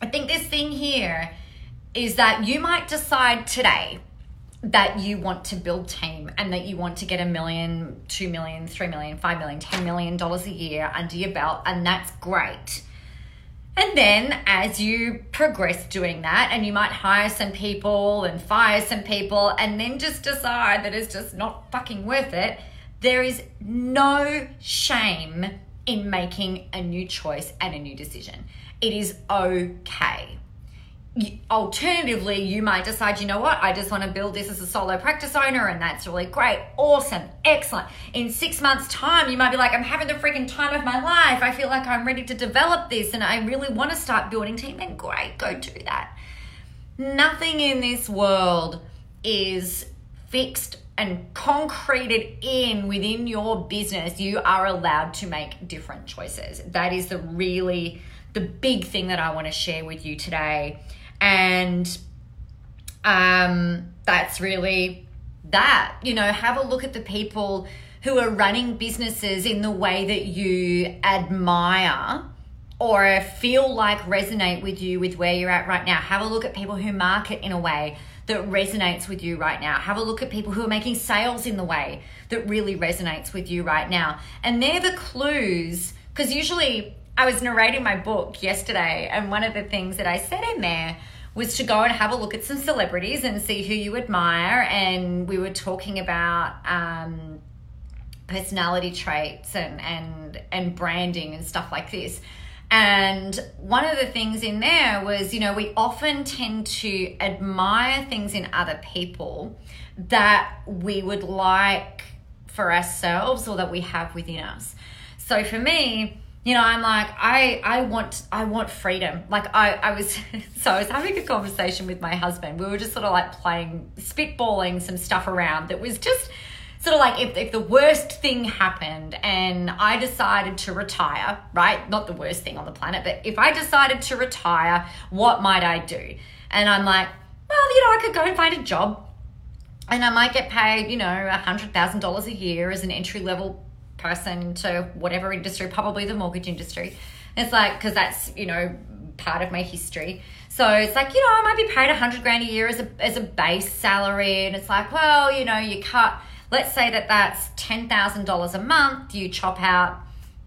i 0.00 0.06
think 0.06 0.28
this 0.28 0.42
thing 0.42 0.70
here 0.70 1.32
is 1.94 2.16
that 2.16 2.46
you 2.46 2.60
might 2.60 2.86
decide 2.86 3.46
today 3.46 3.98
that 4.62 4.98
you 4.98 5.18
want 5.18 5.44
to 5.46 5.56
build 5.56 5.88
team 5.88 6.30
and 6.36 6.52
that 6.52 6.64
you 6.64 6.76
want 6.76 6.98
to 6.98 7.06
get 7.06 7.20
a 7.20 7.24
million, 7.24 8.00
two 8.08 8.28
million, 8.28 8.66
three 8.66 8.88
million, 8.88 9.16
five 9.16 9.38
million, 9.38 9.60
ten 9.60 9.84
million 9.84 10.16
dollars 10.16 10.46
a 10.46 10.50
year 10.50 10.90
under 10.94 11.16
your 11.16 11.30
belt, 11.30 11.62
and 11.64 11.86
that's 11.86 12.10
great. 12.20 12.82
And 13.76 13.96
then 13.96 14.40
as 14.46 14.80
you 14.80 15.24
progress 15.30 15.86
doing 15.86 16.22
that, 16.22 16.50
and 16.52 16.66
you 16.66 16.72
might 16.72 16.90
hire 16.90 17.28
some 17.28 17.52
people 17.52 18.24
and 18.24 18.42
fire 18.42 18.80
some 18.80 19.02
people, 19.04 19.50
and 19.58 19.78
then 19.78 20.00
just 20.00 20.24
decide 20.24 20.84
that 20.84 20.94
it's 20.94 21.12
just 21.12 21.36
not 21.36 21.70
fucking 21.70 22.04
worth 22.04 22.32
it, 22.32 22.58
there 23.00 23.22
is 23.22 23.40
no 23.60 24.48
shame 24.58 25.46
in 25.86 26.10
making 26.10 26.68
a 26.72 26.82
new 26.82 27.06
choice 27.06 27.52
and 27.60 27.74
a 27.74 27.78
new 27.78 27.94
decision. 27.94 28.44
It 28.80 28.92
is 28.92 29.14
okay 29.30 30.38
alternatively, 31.50 32.42
you 32.42 32.62
might 32.62 32.84
decide, 32.84 33.20
you 33.20 33.26
know 33.26 33.40
what, 33.40 33.58
I 33.62 33.72
just 33.72 33.90
want 33.90 34.02
to 34.04 34.10
build 34.10 34.34
this 34.34 34.50
as 34.50 34.60
a 34.60 34.66
solo 34.66 34.98
practice 34.98 35.34
owner, 35.34 35.66
and 35.66 35.80
that's 35.80 36.06
really 36.06 36.26
great, 36.26 36.60
awesome, 36.76 37.22
excellent. 37.44 37.88
In 38.12 38.30
six 38.30 38.60
months' 38.60 38.88
time, 38.88 39.30
you 39.30 39.36
might 39.36 39.50
be 39.50 39.56
like, 39.56 39.72
I'm 39.72 39.82
having 39.82 40.06
the 40.06 40.14
freaking 40.14 40.46
time 40.46 40.74
of 40.74 40.84
my 40.84 41.02
life. 41.02 41.42
I 41.42 41.52
feel 41.52 41.68
like 41.68 41.86
I'm 41.86 42.06
ready 42.06 42.24
to 42.24 42.34
develop 42.34 42.90
this, 42.90 43.14
and 43.14 43.24
I 43.24 43.44
really 43.44 43.72
want 43.72 43.90
to 43.90 43.96
start 43.96 44.30
building 44.30 44.56
team. 44.56 44.76
Then 44.76 44.96
great, 44.96 45.34
go 45.38 45.58
do 45.58 45.72
that. 45.84 46.16
Nothing 46.98 47.60
in 47.60 47.80
this 47.80 48.08
world 48.08 48.80
is 49.24 49.86
fixed 50.28 50.76
and 50.96 51.32
concreted 51.32 52.38
in 52.42 52.88
within 52.88 53.26
your 53.26 53.66
business. 53.66 54.20
You 54.20 54.40
are 54.44 54.66
allowed 54.66 55.14
to 55.14 55.26
make 55.26 55.66
different 55.66 56.06
choices. 56.06 56.60
That 56.72 56.92
is 56.92 57.06
the 57.06 57.18
really 57.18 58.02
the 58.34 58.40
big 58.40 58.84
thing 58.84 59.08
that 59.08 59.18
I 59.18 59.34
want 59.34 59.46
to 59.46 59.52
share 59.52 59.84
with 59.84 60.04
you 60.04 60.14
today 60.14 60.80
and 61.20 61.98
um, 63.04 63.92
that's 64.04 64.40
really 64.40 65.06
that. 65.50 65.96
You 66.02 66.14
know, 66.14 66.30
have 66.32 66.56
a 66.56 66.62
look 66.62 66.84
at 66.84 66.92
the 66.92 67.00
people 67.00 67.66
who 68.02 68.18
are 68.18 68.30
running 68.30 68.76
businesses 68.76 69.44
in 69.44 69.62
the 69.62 69.70
way 69.70 70.06
that 70.06 70.26
you 70.26 70.96
admire 71.02 72.22
or 72.78 73.20
feel 73.40 73.74
like 73.74 73.98
resonate 74.02 74.62
with 74.62 74.80
you 74.80 75.00
with 75.00 75.16
where 75.16 75.34
you're 75.34 75.50
at 75.50 75.66
right 75.66 75.84
now. 75.84 75.96
Have 75.96 76.22
a 76.22 76.26
look 76.26 76.44
at 76.44 76.54
people 76.54 76.76
who 76.76 76.92
market 76.92 77.44
in 77.44 77.50
a 77.50 77.58
way 77.58 77.98
that 78.26 78.48
resonates 78.48 79.08
with 79.08 79.22
you 79.22 79.36
right 79.36 79.60
now. 79.60 79.78
Have 79.78 79.96
a 79.96 80.02
look 80.02 80.22
at 80.22 80.30
people 80.30 80.52
who 80.52 80.62
are 80.64 80.68
making 80.68 80.94
sales 80.94 81.44
in 81.46 81.56
the 81.56 81.64
way 81.64 82.02
that 82.28 82.48
really 82.48 82.76
resonates 82.76 83.32
with 83.32 83.50
you 83.50 83.62
right 83.62 83.90
now. 83.90 84.20
And 84.44 84.62
they're 84.62 84.80
the 84.80 84.92
clues, 84.92 85.94
because 86.10 86.32
usually 86.32 86.94
I 87.18 87.26
was 87.26 87.42
narrating 87.42 87.82
my 87.82 87.96
book 87.96 88.44
yesterday, 88.44 89.08
and 89.10 89.28
one 89.28 89.42
of 89.42 89.52
the 89.52 89.64
things 89.64 89.96
that 89.96 90.06
I 90.06 90.18
said 90.18 90.40
in 90.54 90.60
there 90.60 90.96
was 91.34 91.56
to 91.56 91.64
go 91.64 91.82
and 91.82 91.90
have 91.90 92.12
a 92.12 92.14
look 92.14 92.32
at 92.32 92.44
some 92.44 92.58
celebrities 92.58 93.24
and 93.24 93.42
see 93.42 93.64
who 93.64 93.74
you 93.74 93.96
admire. 93.96 94.62
And 94.70 95.28
we 95.28 95.36
were 95.36 95.50
talking 95.50 95.98
about 95.98 96.54
um, 96.64 97.40
personality 98.28 98.92
traits 98.92 99.56
and, 99.56 99.80
and, 99.80 100.40
and 100.52 100.76
branding 100.76 101.34
and 101.34 101.44
stuff 101.44 101.72
like 101.72 101.90
this. 101.90 102.20
And 102.70 103.36
one 103.56 103.84
of 103.84 103.98
the 103.98 104.06
things 104.06 104.44
in 104.44 104.60
there 104.60 105.04
was, 105.04 105.34
you 105.34 105.40
know, 105.40 105.54
we 105.54 105.72
often 105.76 106.22
tend 106.22 106.68
to 106.68 107.16
admire 107.20 108.04
things 108.04 108.32
in 108.32 108.48
other 108.52 108.78
people 108.80 109.58
that 109.96 110.60
we 110.66 111.02
would 111.02 111.24
like 111.24 112.04
for 112.46 112.72
ourselves 112.72 113.48
or 113.48 113.56
that 113.56 113.72
we 113.72 113.80
have 113.80 114.14
within 114.14 114.38
us. 114.38 114.76
So 115.16 115.42
for 115.42 115.58
me, 115.58 116.20
you 116.44 116.54
know, 116.54 116.62
I'm 116.62 116.80
like, 116.80 117.08
I, 117.18 117.60
I 117.62 117.82
want, 117.82 118.22
I 118.32 118.44
want 118.44 118.70
freedom. 118.70 119.24
Like 119.28 119.54
I, 119.54 119.74
I 119.74 119.92
was, 119.92 120.18
so 120.56 120.70
I 120.70 120.78
was 120.78 120.88
having 120.88 121.18
a 121.18 121.22
conversation 121.22 121.86
with 121.86 122.00
my 122.00 122.14
husband. 122.14 122.58
We 122.58 122.66
were 122.66 122.78
just 122.78 122.92
sort 122.92 123.04
of 123.04 123.12
like 123.12 123.32
playing, 123.32 123.90
spitballing 123.96 124.80
some 124.80 124.96
stuff 124.96 125.26
around 125.26 125.68
that 125.68 125.80
was 125.80 125.98
just, 125.98 126.30
sort 126.80 126.94
of 126.94 127.00
like 127.00 127.20
if, 127.20 127.36
if 127.36 127.52
the 127.52 127.60
worst 127.60 128.12
thing 128.22 128.44
happened 128.44 129.14
and 129.22 129.70
I 129.70 129.98
decided 129.98 130.58
to 130.58 130.72
retire, 130.72 131.38
right? 131.52 131.88
Not 131.90 132.06
the 132.06 132.12
worst 132.12 132.42
thing 132.42 132.56
on 132.56 132.64
the 132.64 132.72
planet, 132.72 133.04
but 133.04 133.20
if 133.24 133.38
I 133.38 133.52
decided 133.52 134.02
to 134.02 134.16
retire, 134.16 134.86
what 135.10 135.42
might 135.42 135.64
I 135.64 135.80
do? 135.80 136.14
And 136.50 136.68
I'm 136.68 136.84
like, 136.84 137.08
well, 137.48 137.74
you 137.74 137.80
know, 137.80 137.98
I 137.98 137.98
could 138.02 138.14
go 138.14 138.22
and 138.22 138.36
find 138.36 138.54
a 138.54 138.62
job 138.62 139.06
and 139.88 140.04
I 140.04 140.10
might 140.10 140.32
get 140.32 140.50
paid, 140.50 140.90
you 140.90 140.96
know, 140.96 141.04
$100,000 141.04 142.26
a 142.26 142.34
year 142.34 142.70
as 142.70 142.84
an 142.84 142.90
entry 142.90 143.20
level 143.20 143.64
person 143.98 144.42
into 144.42 144.88
whatever 144.94 145.32
industry, 145.32 145.68
probably 145.68 146.06
the 146.06 146.14
mortgage 146.14 146.48
industry. 146.48 146.96
It's 147.36 147.52
like, 147.52 147.74
because 147.74 147.94
that's, 147.94 148.32
you 148.36 148.46
know, 148.46 148.74
part 149.16 149.42
of 149.42 149.52
my 149.52 149.62
history. 149.62 150.22
So 150.48 150.68
it's 150.70 150.94
like, 150.94 151.14
you 151.14 151.20
know, 151.20 151.26
I 151.28 151.42
might 151.42 151.56
be 151.56 151.72
paid 151.72 151.88
100 151.88 152.22
grand 152.22 152.42
a 152.42 152.46
year 152.46 152.66
as 152.68 152.80
a, 152.80 152.88
as 152.98 153.16
a 153.16 153.20
base 153.20 153.70
salary. 153.70 154.46
And 154.46 154.56
it's 154.56 154.68
like, 154.68 154.90
well, 154.92 155.30
you 155.30 155.44
know, 155.44 155.58
you 155.58 155.82
cut 155.82 156.20
let's 156.50 156.74
say 156.74 156.90
that 156.90 157.08
that's 157.08 157.48
$10,000 157.62 158.54
a 158.54 158.58
month, 158.62 159.14
you 159.14 159.28
chop 159.28 159.60
out, 159.60 160.00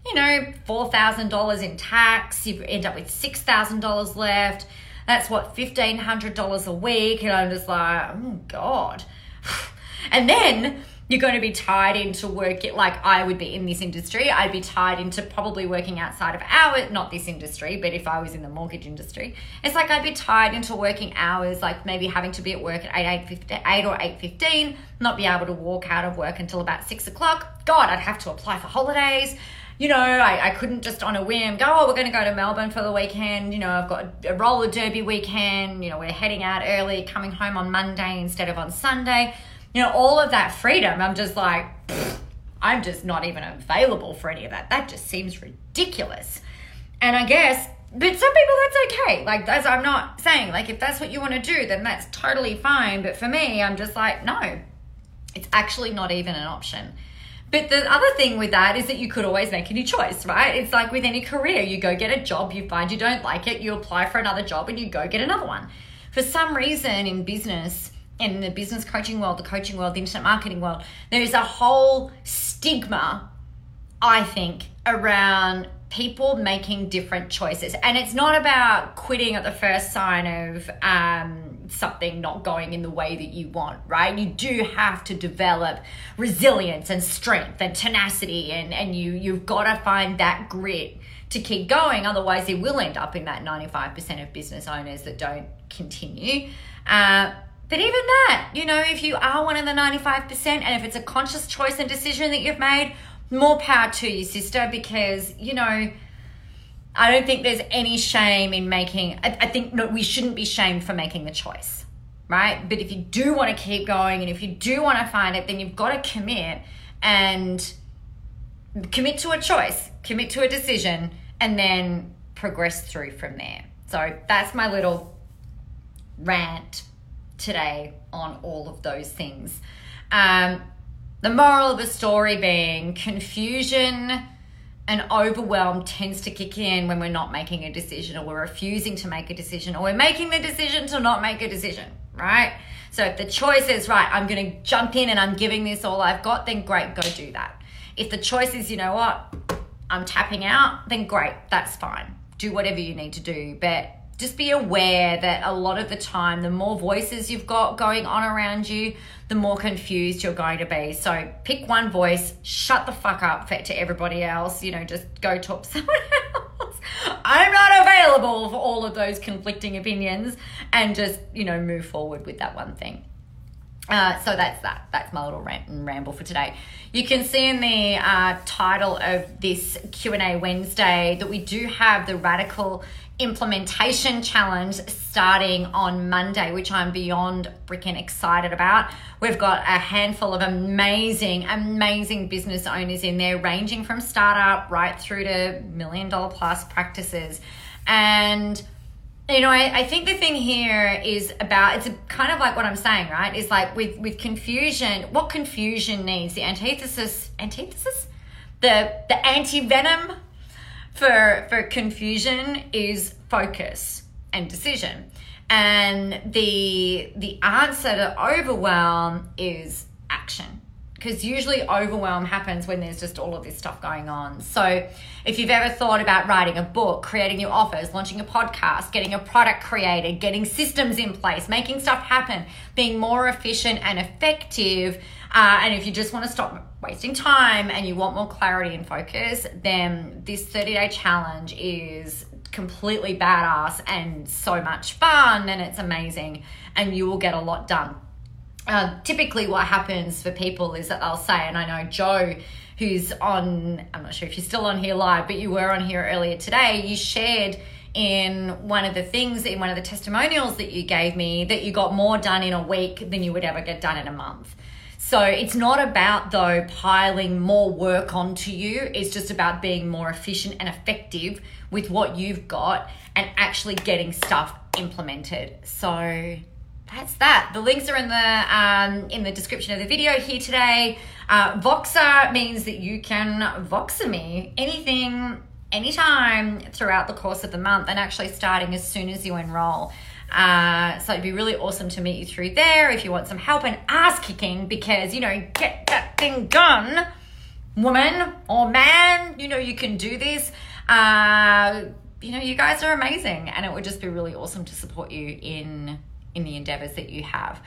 you 0.04 0.14
know, 0.14 0.52
$4,000 0.68 1.62
in 1.62 1.76
tax, 1.76 2.46
you 2.46 2.62
end 2.62 2.86
up 2.86 2.94
with 2.94 3.08
$6,000 3.08 4.16
left. 4.16 4.66
That's 5.06 5.30
what, 5.30 5.56
$1,500 5.56 6.66
a 6.66 6.72
week. 6.72 7.22
And 7.22 7.32
I'm 7.32 7.50
just 7.50 7.68
like, 7.68 8.10
oh 8.14 8.40
God. 8.48 9.04
And 10.10 10.28
then 10.28 10.82
you're 11.08 11.20
going 11.20 11.34
to 11.34 11.40
be 11.40 11.52
tied 11.52 11.96
into 11.96 12.26
work 12.26 12.64
like 12.74 13.04
I 13.04 13.24
would 13.24 13.38
be 13.38 13.54
in 13.54 13.66
this 13.66 13.80
industry. 13.80 14.30
I'd 14.30 14.52
be 14.52 14.60
tied 14.60 14.98
into 14.98 15.22
probably 15.22 15.66
working 15.66 15.98
outside 15.98 16.34
of 16.34 16.42
hours, 16.48 16.90
not 16.90 17.10
this 17.10 17.28
industry, 17.28 17.76
but 17.76 17.92
if 17.92 18.08
I 18.08 18.20
was 18.20 18.34
in 18.34 18.42
the 18.42 18.48
mortgage 18.48 18.86
industry, 18.86 19.34
it's 19.62 19.74
like 19.74 19.90
I'd 19.90 20.02
be 20.02 20.12
tied 20.12 20.54
into 20.54 20.74
working 20.74 21.12
hours, 21.14 21.60
like 21.60 21.84
maybe 21.84 22.06
having 22.06 22.32
to 22.32 22.42
be 22.42 22.52
at 22.52 22.62
work 22.62 22.84
at 22.84 22.94
8, 22.94 23.38
8, 23.50 23.60
8 23.66 23.84
or 23.84 23.96
8.15, 23.96 24.76
not 25.00 25.16
be 25.16 25.26
able 25.26 25.46
to 25.46 25.52
walk 25.52 25.90
out 25.90 26.04
of 26.04 26.16
work 26.16 26.40
until 26.40 26.60
about 26.60 26.84
6 26.84 27.06
o'clock. 27.06 27.64
God, 27.66 27.90
I'd 27.90 27.98
have 27.98 28.18
to 28.20 28.30
apply 28.30 28.58
for 28.58 28.68
holidays 28.68 29.36
you 29.78 29.88
know, 29.88 29.96
I, 29.96 30.48
I 30.48 30.50
couldn't 30.50 30.82
just 30.82 31.02
on 31.02 31.16
a 31.16 31.24
whim 31.24 31.56
go, 31.56 31.64
oh, 31.66 31.88
we're 31.88 31.94
going 31.94 32.06
to 32.06 32.12
go 32.12 32.22
to 32.22 32.34
Melbourne 32.36 32.70
for 32.70 32.82
the 32.82 32.92
weekend. 32.92 33.52
You 33.52 33.58
know, 33.58 33.70
I've 33.70 33.88
got 33.88 34.06
a 34.24 34.34
roller 34.34 34.70
derby 34.70 35.02
weekend. 35.02 35.82
You 35.82 35.90
know, 35.90 35.98
we're 35.98 36.12
heading 36.12 36.44
out 36.44 36.62
early, 36.64 37.02
coming 37.02 37.32
home 37.32 37.56
on 37.56 37.70
Monday 37.72 38.20
instead 38.20 38.48
of 38.48 38.58
on 38.58 38.70
Sunday 38.70 39.34
you 39.74 39.82
know, 39.82 39.90
all 39.90 40.18
of 40.18 40.30
that 40.30 40.54
freedom, 40.54 41.00
I'm 41.00 41.14
just 41.14 41.36
like, 41.36 41.66
I'm 42.60 42.82
just 42.82 43.04
not 43.04 43.24
even 43.24 43.42
available 43.42 44.14
for 44.14 44.30
any 44.30 44.44
of 44.44 44.50
that. 44.50 44.70
That 44.70 44.88
just 44.88 45.06
seems 45.06 45.42
ridiculous. 45.42 46.40
And 47.00 47.16
I 47.16 47.26
guess, 47.26 47.68
but 47.94 48.16
some 48.16 48.32
people 48.32 48.54
that's 48.62 48.76
okay. 48.92 49.24
Like, 49.24 49.46
that's, 49.46 49.66
I'm 49.66 49.82
not 49.82 50.20
saying, 50.20 50.50
like, 50.50 50.70
if 50.70 50.78
that's 50.78 51.00
what 51.00 51.10
you 51.10 51.20
want 51.20 51.32
to 51.32 51.40
do, 51.40 51.66
then 51.66 51.82
that's 51.82 52.06
totally 52.16 52.54
fine. 52.54 53.02
But 53.02 53.16
for 53.16 53.28
me, 53.28 53.62
I'm 53.62 53.76
just 53.76 53.96
like, 53.96 54.24
no, 54.24 54.60
it's 55.34 55.48
actually 55.52 55.90
not 55.90 56.10
even 56.10 56.34
an 56.34 56.46
option. 56.46 56.92
But 57.50 57.68
the 57.68 57.90
other 57.92 58.06
thing 58.16 58.38
with 58.38 58.52
that 58.52 58.78
is 58.78 58.86
that 58.86 58.98
you 58.98 59.08
could 59.08 59.26
always 59.26 59.50
make 59.50 59.70
a 59.70 59.74
new 59.74 59.84
choice, 59.84 60.24
right? 60.24 60.56
It's 60.56 60.72
like 60.72 60.90
with 60.90 61.04
any 61.04 61.20
career, 61.20 61.60
you 61.62 61.78
go 61.78 61.94
get 61.94 62.16
a 62.16 62.22
job, 62.22 62.52
you 62.52 62.66
find 62.66 62.90
you 62.90 62.96
don't 62.96 63.22
like 63.22 63.46
it, 63.46 63.60
you 63.60 63.74
apply 63.74 64.08
for 64.08 64.18
another 64.18 64.42
job, 64.42 64.70
and 64.70 64.80
you 64.80 64.88
go 64.88 65.06
get 65.06 65.20
another 65.20 65.46
one. 65.46 65.68
For 66.12 66.22
some 66.22 66.56
reason 66.56 67.06
in 67.06 67.24
business, 67.24 67.91
in 68.22 68.40
the 68.40 68.50
business 68.50 68.84
coaching 68.84 69.20
world, 69.20 69.38
the 69.38 69.42
coaching 69.42 69.76
world, 69.76 69.94
the 69.94 70.00
internet 70.00 70.22
marketing 70.22 70.60
world, 70.60 70.82
there 71.10 71.22
is 71.22 71.34
a 71.34 71.40
whole 71.40 72.10
stigma, 72.24 73.30
I 74.00 74.22
think, 74.22 74.64
around 74.86 75.68
people 75.92 76.36
making 76.36 76.88
different 76.88 77.28
choices. 77.28 77.74
And 77.82 77.98
it's 77.98 78.14
not 78.14 78.40
about 78.40 78.96
quitting 78.96 79.34
at 79.34 79.44
the 79.44 79.52
first 79.52 79.92
sign 79.92 80.26
of 80.26 80.70
um, 80.80 81.68
something 81.68 82.20
not 82.20 82.44
going 82.44 82.72
in 82.72 82.80
the 82.80 82.90
way 82.90 83.14
that 83.14 83.28
you 83.28 83.48
want, 83.48 83.80
right? 83.86 84.16
You 84.16 84.26
do 84.26 84.64
have 84.74 85.04
to 85.04 85.14
develop 85.14 85.80
resilience 86.16 86.88
and 86.88 87.04
strength 87.04 87.60
and 87.60 87.74
tenacity, 87.74 88.52
and, 88.52 88.72
and 88.72 88.96
you, 88.96 89.12
you've 89.12 89.44
got 89.44 89.64
to 89.64 89.82
find 89.82 90.18
that 90.18 90.48
grit 90.48 90.96
to 91.28 91.40
keep 91.40 91.68
going. 91.68 92.06
Otherwise, 92.06 92.48
you 92.48 92.58
will 92.58 92.80
end 92.80 92.96
up 92.96 93.14
in 93.14 93.26
that 93.26 93.44
95% 93.44 94.22
of 94.22 94.32
business 94.32 94.66
owners 94.66 95.02
that 95.02 95.18
don't 95.18 95.46
continue. 95.68 96.50
Uh, 96.86 97.32
but 97.72 97.80
even 97.80 97.92
that, 97.94 98.50
you 98.52 98.66
know, 98.66 98.80
if 98.80 99.02
you 99.02 99.16
are 99.16 99.46
one 99.46 99.56
of 99.56 99.64
the 99.64 99.70
95%, 99.70 100.46
and 100.46 100.78
if 100.78 100.86
it's 100.86 100.94
a 100.94 101.00
conscious 101.00 101.46
choice 101.46 101.78
and 101.78 101.88
decision 101.88 102.30
that 102.30 102.42
you've 102.42 102.58
made, 102.58 102.94
more 103.30 103.58
power 103.60 103.90
to 103.92 104.12
you, 104.12 104.26
sister, 104.26 104.68
because, 104.70 105.34
you 105.38 105.54
know, 105.54 105.90
I 106.94 107.10
don't 107.10 107.24
think 107.24 107.44
there's 107.44 107.62
any 107.70 107.96
shame 107.96 108.52
in 108.52 108.68
making, 108.68 109.20
I, 109.24 109.38
I 109.40 109.46
think 109.46 109.72
no, 109.72 109.86
we 109.86 110.02
shouldn't 110.02 110.34
be 110.34 110.44
shamed 110.44 110.84
for 110.84 110.92
making 110.92 111.24
the 111.24 111.30
choice, 111.30 111.86
right? 112.28 112.68
But 112.68 112.78
if 112.78 112.92
you 112.92 112.98
do 112.98 113.32
want 113.32 113.56
to 113.56 113.56
keep 113.56 113.86
going 113.86 114.20
and 114.20 114.28
if 114.28 114.42
you 114.42 114.48
do 114.48 114.82
want 114.82 114.98
to 114.98 115.06
find 115.06 115.34
it, 115.34 115.46
then 115.46 115.58
you've 115.58 115.74
got 115.74 116.04
to 116.04 116.10
commit 116.10 116.60
and 117.00 117.72
commit 118.90 119.16
to 119.20 119.30
a 119.30 119.40
choice, 119.40 119.90
commit 120.02 120.28
to 120.28 120.42
a 120.42 120.48
decision, 120.48 121.10
and 121.40 121.58
then 121.58 122.14
progress 122.34 122.86
through 122.86 123.12
from 123.12 123.38
there. 123.38 123.64
So 123.86 124.14
that's 124.28 124.54
my 124.54 124.70
little 124.70 125.16
rant 126.18 126.82
today 127.42 127.94
on 128.12 128.38
all 128.42 128.68
of 128.68 128.82
those 128.82 129.10
things. 129.10 129.60
Um, 130.10 130.62
the 131.20 131.30
moral 131.30 131.72
of 131.72 131.78
the 131.78 131.86
story 131.86 132.36
being 132.36 132.94
confusion 132.94 134.22
and 134.88 135.04
overwhelm 135.10 135.84
tends 135.84 136.22
to 136.22 136.30
kick 136.30 136.58
in 136.58 136.88
when 136.88 136.98
we're 136.98 137.08
not 137.08 137.30
making 137.30 137.64
a 137.64 137.72
decision 137.72 138.16
or 138.16 138.26
we're 138.26 138.40
refusing 138.40 138.96
to 138.96 139.08
make 139.08 139.30
a 139.30 139.34
decision 139.34 139.76
or 139.76 139.84
we're 139.84 139.94
making 139.94 140.30
the 140.30 140.38
decision 140.38 140.86
to 140.88 141.00
not 141.00 141.22
make 141.22 141.40
a 141.40 141.48
decision, 141.48 141.88
right? 142.14 142.52
So 142.90 143.04
if 143.04 143.16
the 143.16 143.24
choice 143.24 143.68
is, 143.68 143.88
right, 143.88 144.08
I'm 144.12 144.26
going 144.26 144.50
to 144.50 144.62
jump 144.62 144.96
in 144.96 145.08
and 145.08 145.18
I'm 145.18 145.34
giving 145.34 145.64
this 145.64 145.84
all 145.84 146.02
I've 146.02 146.22
got, 146.22 146.46
then 146.46 146.64
great, 146.64 146.94
go 146.94 147.02
do 147.02 147.32
that. 147.32 147.62
If 147.96 148.10
the 148.10 148.18
choice 148.18 148.54
is, 148.54 148.70
you 148.70 148.76
know 148.76 148.94
what, 148.94 149.34
I'm 149.88 150.04
tapping 150.04 150.44
out, 150.44 150.88
then 150.88 151.06
great, 151.06 151.34
that's 151.50 151.76
fine. 151.76 152.16
Do 152.38 152.52
whatever 152.52 152.80
you 152.80 152.94
need 152.94 153.12
to 153.14 153.20
do. 153.20 153.56
But 153.60 153.90
just 154.22 154.36
be 154.36 154.50
aware 154.50 155.20
that 155.20 155.42
a 155.44 155.52
lot 155.52 155.78
of 155.78 155.90
the 155.90 155.96
time, 155.96 156.42
the 156.42 156.50
more 156.50 156.78
voices 156.78 157.30
you've 157.30 157.46
got 157.46 157.76
going 157.76 158.06
on 158.06 158.22
around 158.22 158.68
you, 158.68 158.94
the 159.28 159.34
more 159.34 159.56
confused 159.56 160.22
you're 160.22 160.32
going 160.32 160.58
to 160.58 160.64
be. 160.64 160.92
So 160.92 161.30
pick 161.44 161.68
one 161.68 161.90
voice, 161.90 162.32
shut 162.42 162.86
the 162.86 162.92
fuck 162.92 163.22
up 163.22 163.48
to 163.48 163.78
everybody 163.78 164.22
else, 164.22 164.62
you 164.62 164.70
know, 164.70 164.84
just 164.84 165.04
go 165.20 165.38
talk 165.38 165.64
to 165.64 165.68
someone 165.72 165.96
else. 166.60 166.76
I'm 167.24 167.52
not 167.52 167.82
available 167.82 168.50
for 168.50 168.56
all 168.56 168.84
of 168.86 168.94
those 168.94 169.18
conflicting 169.18 169.76
opinions 169.76 170.36
and 170.72 170.94
just, 170.94 171.18
you 171.34 171.44
know, 171.44 171.60
move 171.60 171.84
forward 171.84 172.24
with 172.24 172.38
that 172.38 172.54
one 172.54 172.76
thing. 172.76 173.04
Uh, 173.88 174.18
so 174.20 174.36
that's 174.36 174.62
that. 174.62 174.86
That's 174.92 175.12
my 175.12 175.24
little 175.24 175.42
rant 175.42 175.68
and 175.68 175.84
ramble 175.84 176.12
for 176.12 176.22
today. 176.22 176.54
You 176.92 177.04
can 177.04 177.24
see 177.24 177.48
in 177.48 177.60
the 177.60 177.96
uh, 177.96 178.38
title 178.46 178.96
of 178.96 179.40
this 179.40 179.76
Q 179.90 180.12
and 180.12 180.22
A 180.22 180.36
Wednesday 180.36 181.16
that 181.18 181.28
we 181.28 181.38
do 181.38 181.66
have 181.66 182.06
the 182.06 182.16
radical 182.16 182.84
implementation 183.18 184.22
challenge 184.22 184.76
starting 184.88 185.66
on 185.66 186.08
Monday, 186.08 186.52
which 186.52 186.72
I'm 186.72 186.92
beyond 186.92 187.50
freaking 187.66 188.00
excited 188.00 188.52
about. 188.52 188.90
We've 189.20 189.38
got 189.38 189.60
a 189.60 189.78
handful 189.78 190.34
of 190.34 190.42
amazing, 190.42 191.44
amazing 191.44 192.28
business 192.28 192.66
owners 192.66 193.04
in 193.04 193.18
there, 193.18 193.38
ranging 193.38 193.84
from 193.84 194.00
startup 194.00 194.70
right 194.70 194.98
through 194.98 195.24
to 195.24 195.62
million 195.72 196.08
dollar 196.08 196.32
plus 196.32 196.64
practices. 196.64 197.40
And 197.86 198.62
you 199.28 199.40
know, 199.40 199.50
I, 199.50 199.80
I 199.80 199.84
think 199.84 200.06
the 200.06 200.14
thing 200.14 200.34
here 200.34 201.00
is 201.04 201.32
about 201.40 201.78
it's 201.78 201.90
kind 202.08 202.32
of 202.32 202.40
like 202.40 202.56
what 202.56 202.64
I'm 202.64 202.76
saying, 202.76 203.10
right? 203.10 203.34
Is 203.34 203.50
like 203.50 203.74
with 203.76 203.98
with 203.98 204.18
confusion, 204.18 205.02
what 205.12 205.28
confusion 205.28 206.04
needs 206.04 206.34
the 206.34 206.42
antithesis, 206.42 207.30
antithesis, 207.38 208.08
the 208.60 208.92
the 209.08 209.26
anti 209.26 209.60
venom 209.60 210.12
for 210.94 211.46
for 211.48 211.62
confusion 211.64 212.64
is 212.72 213.14
focus 213.28 214.02
and 214.32 214.48
decision. 214.48 215.10
And 215.50 216.32
the 216.32 217.12
the 217.16 217.38
answer 217.42 217.94
to 217.94 218.24
overwhelm 218.24 219.28
is 219.36 219.86
action 220.08 220.62
because 221.02 221.24
usually 221.24 221.62
overwhelm 221.68 222.24
happens 222.24 222.68
when 222.68 222.78
there's 222.78 223.00
just 223.00 223.18
all 223.18 223.34
of 223.34 223.42
this 223.42 223.58
stuff 223.58 223.82
going 223.82 224.08
on. 224.08 224.40
So, 224.40 224.88
if 225.24 225.38
you've 225.38 225.50
ever 225.50 225.74
thought 225.74 226.00
about 226.00 226.28
writing 226.28 226.58
a 226.58 226.62
book, 226.62 227.02
creating 227.02 227.38
new 227.38 227.48
offers, 227.48 227.92
launching 227.92 228.20
a 228.20 228.24
podcast, 228.24 228.92
getting 228.92 229.12
a 229.12 229.18
product 229.18 229.64
created, 229.64 230.20
getting 230.20 230.44
systems 230.44 230.98
in 230.98 231.12
place, 231.12 231.48
making 231.48 231.80
stuff 231.80 232.04
happen, 232.04 232.44
being 232.76 233.00
more 233.00 233.26
efficient 233.26 233.80
and 233.84 233.98
effective, 233.98 235.02
uh, 235.32 235.60
and 235.62 235.74
if 235.74 235.86
you 235.86 235.92
just 235.92 236.12
want 236.12 236.24
to 236.26 236.30
stop 236.30 236.74
wasting 236.82 237.14
time 237.14 237.70
and 237.70 237.86
you 237.86 237.94
want 237.94 238.14
more 238.14 238.28
clarity 238.28 238.74
and 238.74 238.86
focus, 238.86 239.46
then 239.62 240.22
this 240.24 240.46
30 240.46 240.74
day 240.74 240.88
challenge 240.88 241.54
is 241.54 242.26
completely 242.50 243.16
badass 243.16 243.80
and 243.86 244.28
so 244.28 244.60
much 244.60 244.92
fun 244.94 245.48
and 245.48 245.62
it's 245.62 245.78
amazing, 245.78 246.44
and 246.76 246.94
you 246.94 247.06
will 247.06 247.18
get 247.18 247.34
a 247.34 247.40
lot 247.40 247.66
done. 247.66 247.96
Uh, 248.66 249.00
typically 249.02 249.46
what 249.46 249.66
happens 249.66 250.22
for 250.22 250.30
people 250.30 250.74
is 250.74 250.88
that 250.88 251.00
they'll 251.00 251.16
say, 251.16 251.48
and 251.48 251.56
I 251.56 251.66
know 251.66 251.90
Joe, 251.90 252.36
who's 252.78 253.10
on, 253.12 253.84
I'm 253.94 254.02
not 254.02 254.14
sure 254.14 254.28
if 254.28 254.36
you're 254.36 254.44
still 254.44 254.66
on 254.66 254.84
here 254.84 254.94
live, 254.94 255.26
but 255.26 255.38
you 255.38 255.50
were 255.50 255.70
on 255.72 255.84
here 255.84 256.06
earlier 256.12 256.36
today, 256.36 256.86
you 256.86 256.94
shared 256.94 257.56
in 257.94 258.68
one 258.68 258.84
of 258.84 258.94
the 258.94 259.02
things, 259.02 259.44
in 259.44 259.60
one 259.60 259.70
of 259.70 259.76
the 259.76 259.82
testimonials 259.82 260.56
that 260.56 260.72
you 260.72 260.82
gave 260.82 261.16
me, 261.16 261.44
that 261.46 261.62
you 261.62 261.72
got 261.72 261.92
more 261.92 262.18
done 262.18 262.42
in 262.42 262.52
a 262.52 262.62
week 262.62 263.10
than 263.10 263.22
you 263.22 263.32
would 263.32 263.44
ever 263.44 263.60
get 263.60 263.80
done 263.80 263.96
in 263.96 264.06
a 264.06 264.12
month. 264.12 264.54
So 265.04 265.20
it's 265.20 265.54
not 265.54 265.78
about, 265.78 266.30
though, 266.30 266.64
piling 266.68 267.38
more 267.38 267.70
work 267.70 268.14
onto 268.14 268.50
you. 268.50 268.88
It's 268.94 269.10
just 269.10 269.30
about 269.30 269.60
being 269.60 269.88
more 269.88 270.08
efficient 270.08 270.56
and 270.58 270.70
effective 270.70 271.42
with 271.70 271.90
what 271.90 272.16
you've 272.16 272.48
got 272.48 272.88
and 273.14 273.28
actually 273.36 273.74
getting 273.74 274.12
stuff 274.12 274.54
implemented. 274.78 275.56
So 275.64 276.36
that's 276.90 277.14
that. 277.14 277.50
The 277.52 277.60
links 277.60 277.90
are 277.90 277.96
in 277.96 278.08
the 278.08 278.56
um, 278.56 279.10
in 279.10 279.22
the 279.22 279.32
description 279.32 279.74
of 279.74 279.80
the 279.80 279.86
video 279.86 280.12
here 280.12 280.40
today. 280.40 280.98
Uh, 281.28 281.60
Voxer 281.60 282.32
means 282.32 282.64
that 282.64 282.78
you 282.78 283.02
can 283.02 283.40
Voxer 283.66 284.08
me 284.08 284.54
anything, 284.56 285.42
anytime 285.72 286.60
throughout 286.60 287.06
the 287.06 287.14
course 287.14 287.44
of 287.44 287.50
the 287.50 287.58
month, 287.58 287.88
and 287.88 287.98
actually 287.98 288.28
starting 288.28 288.74
as 288.74 288.86
soon 288.86 289.10
as 289.10 289.26
you 289.26 289.36
enroll. 289.36 289.92
Uh, 290.30 290.98
so 290.98 291.12
it'd 291.12 291.22
be 291.22 291.32
really 291.32 291.56
awesome 291.56 291.88
to 291.90 292.00
meet 292.00 292.18
you 292.18 292.26
through 292.26 292.54
there 292.54 292.90
if 292.90 293.04
you 293.04 293.10
want 293.10 293.28
some 293.28 293.38
help 293.38 293.64
and 293.64 293.78
ass 293.88 294.18
kicking 294.20 294.66
because 294.66 295.14
you 295.14 295.20
know 295.20 295.42
get 295.54 295.86
that 295.88 296.16
thing 296.18 296.46
done, 296.46 297.06
woman 297.76 298.32
or 298.48 298.70
man. 298.70 299.38
You 299.38 299.48
know 299.48 299.58
you 299.58 299.74
can 299.74 299.96
do 299.96 300.18
this. 300.18 300.50
Uh, 300.88 301.84
you 302.20 302.32
know 302.32 302.38
you 302.38 302.54
guys 302.54 302.82
are 302.82 302.92
amazing, 302.92 303.48
and 303.48 303.66
it 303.66 303.72
would 303.72 303.84
just 303.84 304.00
be 304.00 304.08
really 304.08 304.34
awesome 304.34 304.64
to 304.64 304.74
support 304.74 305.10
you 305.10 305.38
in 305.40 305.98
in 306.34 306.44
the 306.44 306.56
endeavors 306.56 306.94
that 306.94 307.10
you 307.10 307.22
have. 307.22 307.60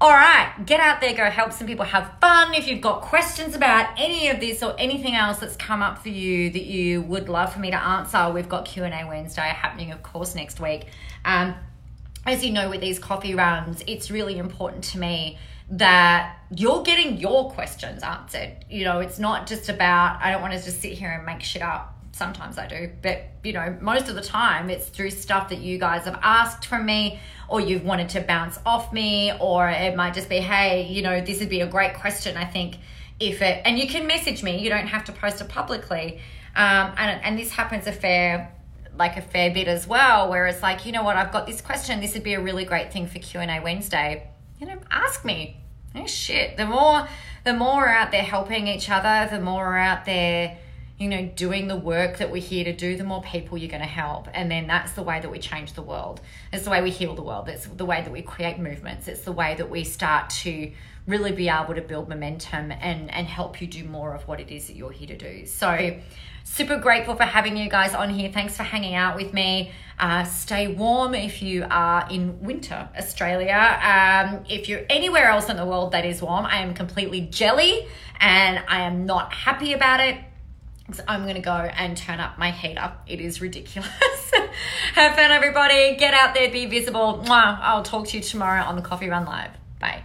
All 0.00 0.10
right, 0.10 0.52
get 0.66 0.80
out 0.80 1.00
there, 1.00 1.14
go 1.14 1.24
help 1.30 1.52
some 1.52 1.68
people 1.68 1.84
have 1.84 2.10
fun. 2.20 2.52
If 2.52 2.66
you've 2.66 2.80
got 2.80 3.00
questions 3.00 3.54
about 3.54 3.94
any 3.96 4.28
of 4.28 4.40
this 4.40 4.60
or 4.62 4.74
anything 4.76 5.14
else 5.14 5.38
that's 5.38 5.56
come 5.56 5.82
up 5.82 6.02
for 6.02 6.08
you 6.08 6.50
that 6.50 6.64
you 6.64 7.00
would 7.02 7.28
love 7.28 7.52
for 7.52 7.60
me 7.60 7.70
to 7.70 7.82
answer, 7.82 8.30
we've 8.30 8.48
got 8.48 8.64
Q&A 8.64 8.90
Wednesday 9.06 9.42
happening, 9.42 9.92
of 9.92 10.02
course, 10.02 10.34
next 10.34 10.60
week. 10.60 10.88
Um, 11.24 11.54
as 12.26 12.44
you 12.44 12.52
know, 12.52 12.70
with 12.70 12.80
these 12.80 12.98
coffee 12.98 13.34
runs, 13.34 13.82
it's 13.86 14.10
really 14.10 14.38
important 14.38 14.84
to 14.84 14.98
me 14.98 15.38
that 15.70 16.36
you're 16.54 16.82
getting 16.82 17.18
your 17.18 17.50
questions 17.50 18.02
answered. 18.02 18.64
You 18.68 18.84
know, 18.84 19.00
it's 19.00 19.18
not 19.18 19.46
just 19.46 19.68
about, 19.68 20.20
I 20.22 20.30
don't 20.30 20.42
want 20.42 20.52
to 20.52 20.62
just 20.62 20.80
sit 20.80 20.92
here 20.92 21.10
and 21.10 21.24
make 21.24 21.42
shit 21.42 21.62
up 21.62 21.90
sometimes 22.12 22.58
I 22.58 22.68
do, 22.68 22.90
but 23.02 23.24
you 23.42 23.52
know, 23.52 23.76
most 23.80 24.08
of 24.08 24.14
the 24.14 24.22
time 24.22 24.70
it's 24.70 24.86
through 24.86 25.10
stuff 25.10 25.48
that 25.48 25.58
you 25.58 25.78
guys 25.78 26.04
have 26.04 26.18
asked 26.22 26.66
from 26.66 26.86
me 26.86 27.18
or 27.48 27.60
you've 27.60 27.84
wanted 27.84 28.08
to 28.10 28.20
bounce 28.20 28.58
off 28.64 28.92
me, 28.92 29.32
or 29.38 29.68
it 29.68 29.94
might 29.96 30.14
just 30.14 30.28
be, 30.28 30.36
hey, 30.36 30.86
you 30.86 31.02
know, 31.02 31.20
this 31.20 31.40
would 31.40 31.48
be 31.48 31.60
a 31.60 31.66
great 31.66 31.94
question. 31.94 32.36
I 32.36 32.44
think 32.44 32.76
if 33.20 33.42
it, 33.42 33.62
and 33.64 33.78
you 33.78 33.86
can 33.86 34.06
message 34.06 34.42
me, 34.42 34.58
you 34.58 34.70
don't 34.70 34.86
have 34.86 35.04
to 35.04 35.12
post 35.12 35.40
it 35.40 35.48
publicly. 35.48 36.20
Um, 36.56 36.92
and, 36.96 37.20
and 37.22 37.38
this 37.38 37.50
happens 37.50 37.86
a 37.86 37.92
fair, 37.92 38.52
like 38.96 39.16
a 39.16 39.22
fair 39.22 39.52
bit 39.52 39.68
as 39.68 39.86
well, 39.86 40.28
where 40.30 40.46
it's 40.46 40.62
like, 40.62 40.86
you 40.86 40.92
know 40.92 41.02
what, 41.02 41.16
I've 41.16 41.32
got 41.32 41.46
this 41.46 41.60
question. 41.60 42.00
This 42.00 42.14
would 42.14 42.22
be 42.22 42.34
a 42.34 42.40
really 42.40 42.64
great 42.64 42.92
thing 42.92 43.06
for 43.06 43.18
Q 43.18 43.40
and 43.40 43.50
A 43.50 43.60
Wednesday. 43.60 44.28
You 44.58 44.66
know, 44.66 44.78
ask 44.90 45.24
me. 45.24 45.60
Oh 45.94 46.06
shit. 46.06 46.56
The 46.56 46.66
more, 46.66 47.06
the 47.44 47.54
more 47.54 47.88
out 47.88 48.10
there 48.10 48.22
helping 48.22 48.66
each 48.66 48.90
other, 48.90 49.28
the 49.30 49.40
more 49.40 49.76
out 49.76 50.04
there 50.04 50.58
you 50.98 51.08
know, 51.08 51.26
doing 51.34 51.66
the 51.66 51.76
work 51.76 52.18
that 52.18 52.30
we're 52.30 52.40
here 52.40 52.64
to 52.64 52.72
do, 52.72 52.96
the 52.96 53.04
more 53.04 53.20
people 53.22 53.58
you're 53.58 53.70
going 53.70 53.82
to 53.82 53.86
help. 53.86 54.28
And 54.32 54.48
then 54.48 54.68
that's 54.68 54.92
the 54.92 55.02
way 55.02 55.20
that 55.20 55.28
we 55.28 55.40
change 55.40 55.72
the 55.72 55.82
world. 55.82 56.20
It's 56.52 56.64
the 56.64 56.70
way 56.70 56.82
we 56.82 56.90
heal 56.90 57.14
the 57.14 57.22
world. 57.22 57.48
It's 57.48 57.66
the 57.66 57.84
way 57.84 58.00
that 58.02 58.12
we 58.12 58.22
create 58.22 58.58
movements. 58.58 59.08
It's 59.08 59.22
the 59.22 59.32
way 59.32 59.56
that 59.56 59.68
we 59.68 59.82
start 59.82 60.30
to 60.30 60.70
really 61.06 61.32
be 61.32 61.48
able 61.48 61.74
to 61.74 61.82
build 61.82 62.08
momentum 62.08 62.70
and, 62.70 63.10
and 63.12 63.26
help 63.26 63.60
you 63.60 63.66
do 63.66 63.84
more 63.84 64.14
of 64.14 64.26
what 64.28 64.40
it 64.40 64.50
is 64.50 64.68
that 64.68 64.76
you're 64.76 64.92
here 64.92 65.08
to 65.08 65.16
do. 65.16 65.46
So, 65.46 66.00
super 66.44 66.78
grateful 66.78 67.16
for 67.16 67.24
having 67.24 67.56
you 67.56 67.68
guys 67.68 67.94
on 67.94 68.10
here. 68.10 68.30
Thanks 68.30 68.56
for 68.56 68.62
hanging 68.62 68.94
out 68.94 69.16
with 69.16 69.32
me. 69.32 69.72
Uh, 69.98 70.24
stay 70.24 70.68
warm 70.68 71.14
if 71.14 71.42
you 71.42 71.66
are 71.68 72.06
in 72.10 72.40
winter 72.40 72.88
Australia. 72.96 73.78
Um, 73.82 74.44
if 74.48 74.68
you're 74.68 74.84
anywhere 74.88 75.28
else 75.28 75.48
in 75.48 75.56
the 75.56 75.66
world 75.66 75.92
that 75.92 76.04
is 76.04 76.22
warm, 76.22 76.46
I 76.46 76.58
am 76.58 76.74
completely 76.74 77.22
jelly 77.22 77.88
and 78.20 78.62
I 78.68 78.82
am 78.82 79.06
not 79.06 79.32
happy 79.32 79.72
about 79.72 80.00
it 80.00 80.16
so 80.92 81.02
I'm 81.08 81.22
going 81.22 81.36
to 81.36 81.40
go 81.40 81.52
and 81.52 81.96
turn 81.96 82.20
up 82.20 82.38
my 82.38 82.50
heater. 82.50 82.92
It 83.06 83.20
is 83.20 83.40
ridiculous. 83.40 83.90
Have 84.94 85.16
fun, 85.16 85.30
everybody. 85.30 85.96
Get 85.96 86.12
out 86.12 86.34
there, 86.34 86.50
be 86.50 86.66
visible. 86.66 87.22
Mwah. 87.24 87.58
I'll 87.60 87.82
talk 87.82 88.08
to 88.08 88.18
you 88.18 88.22
tomorrow 88.22 88.62
on 88.62 88.76
the 88.76 88.82
Coffee 88.82 89.08
Run 89.08 89.24
Live. 89.24 89.52
Bye. 89.80 90.04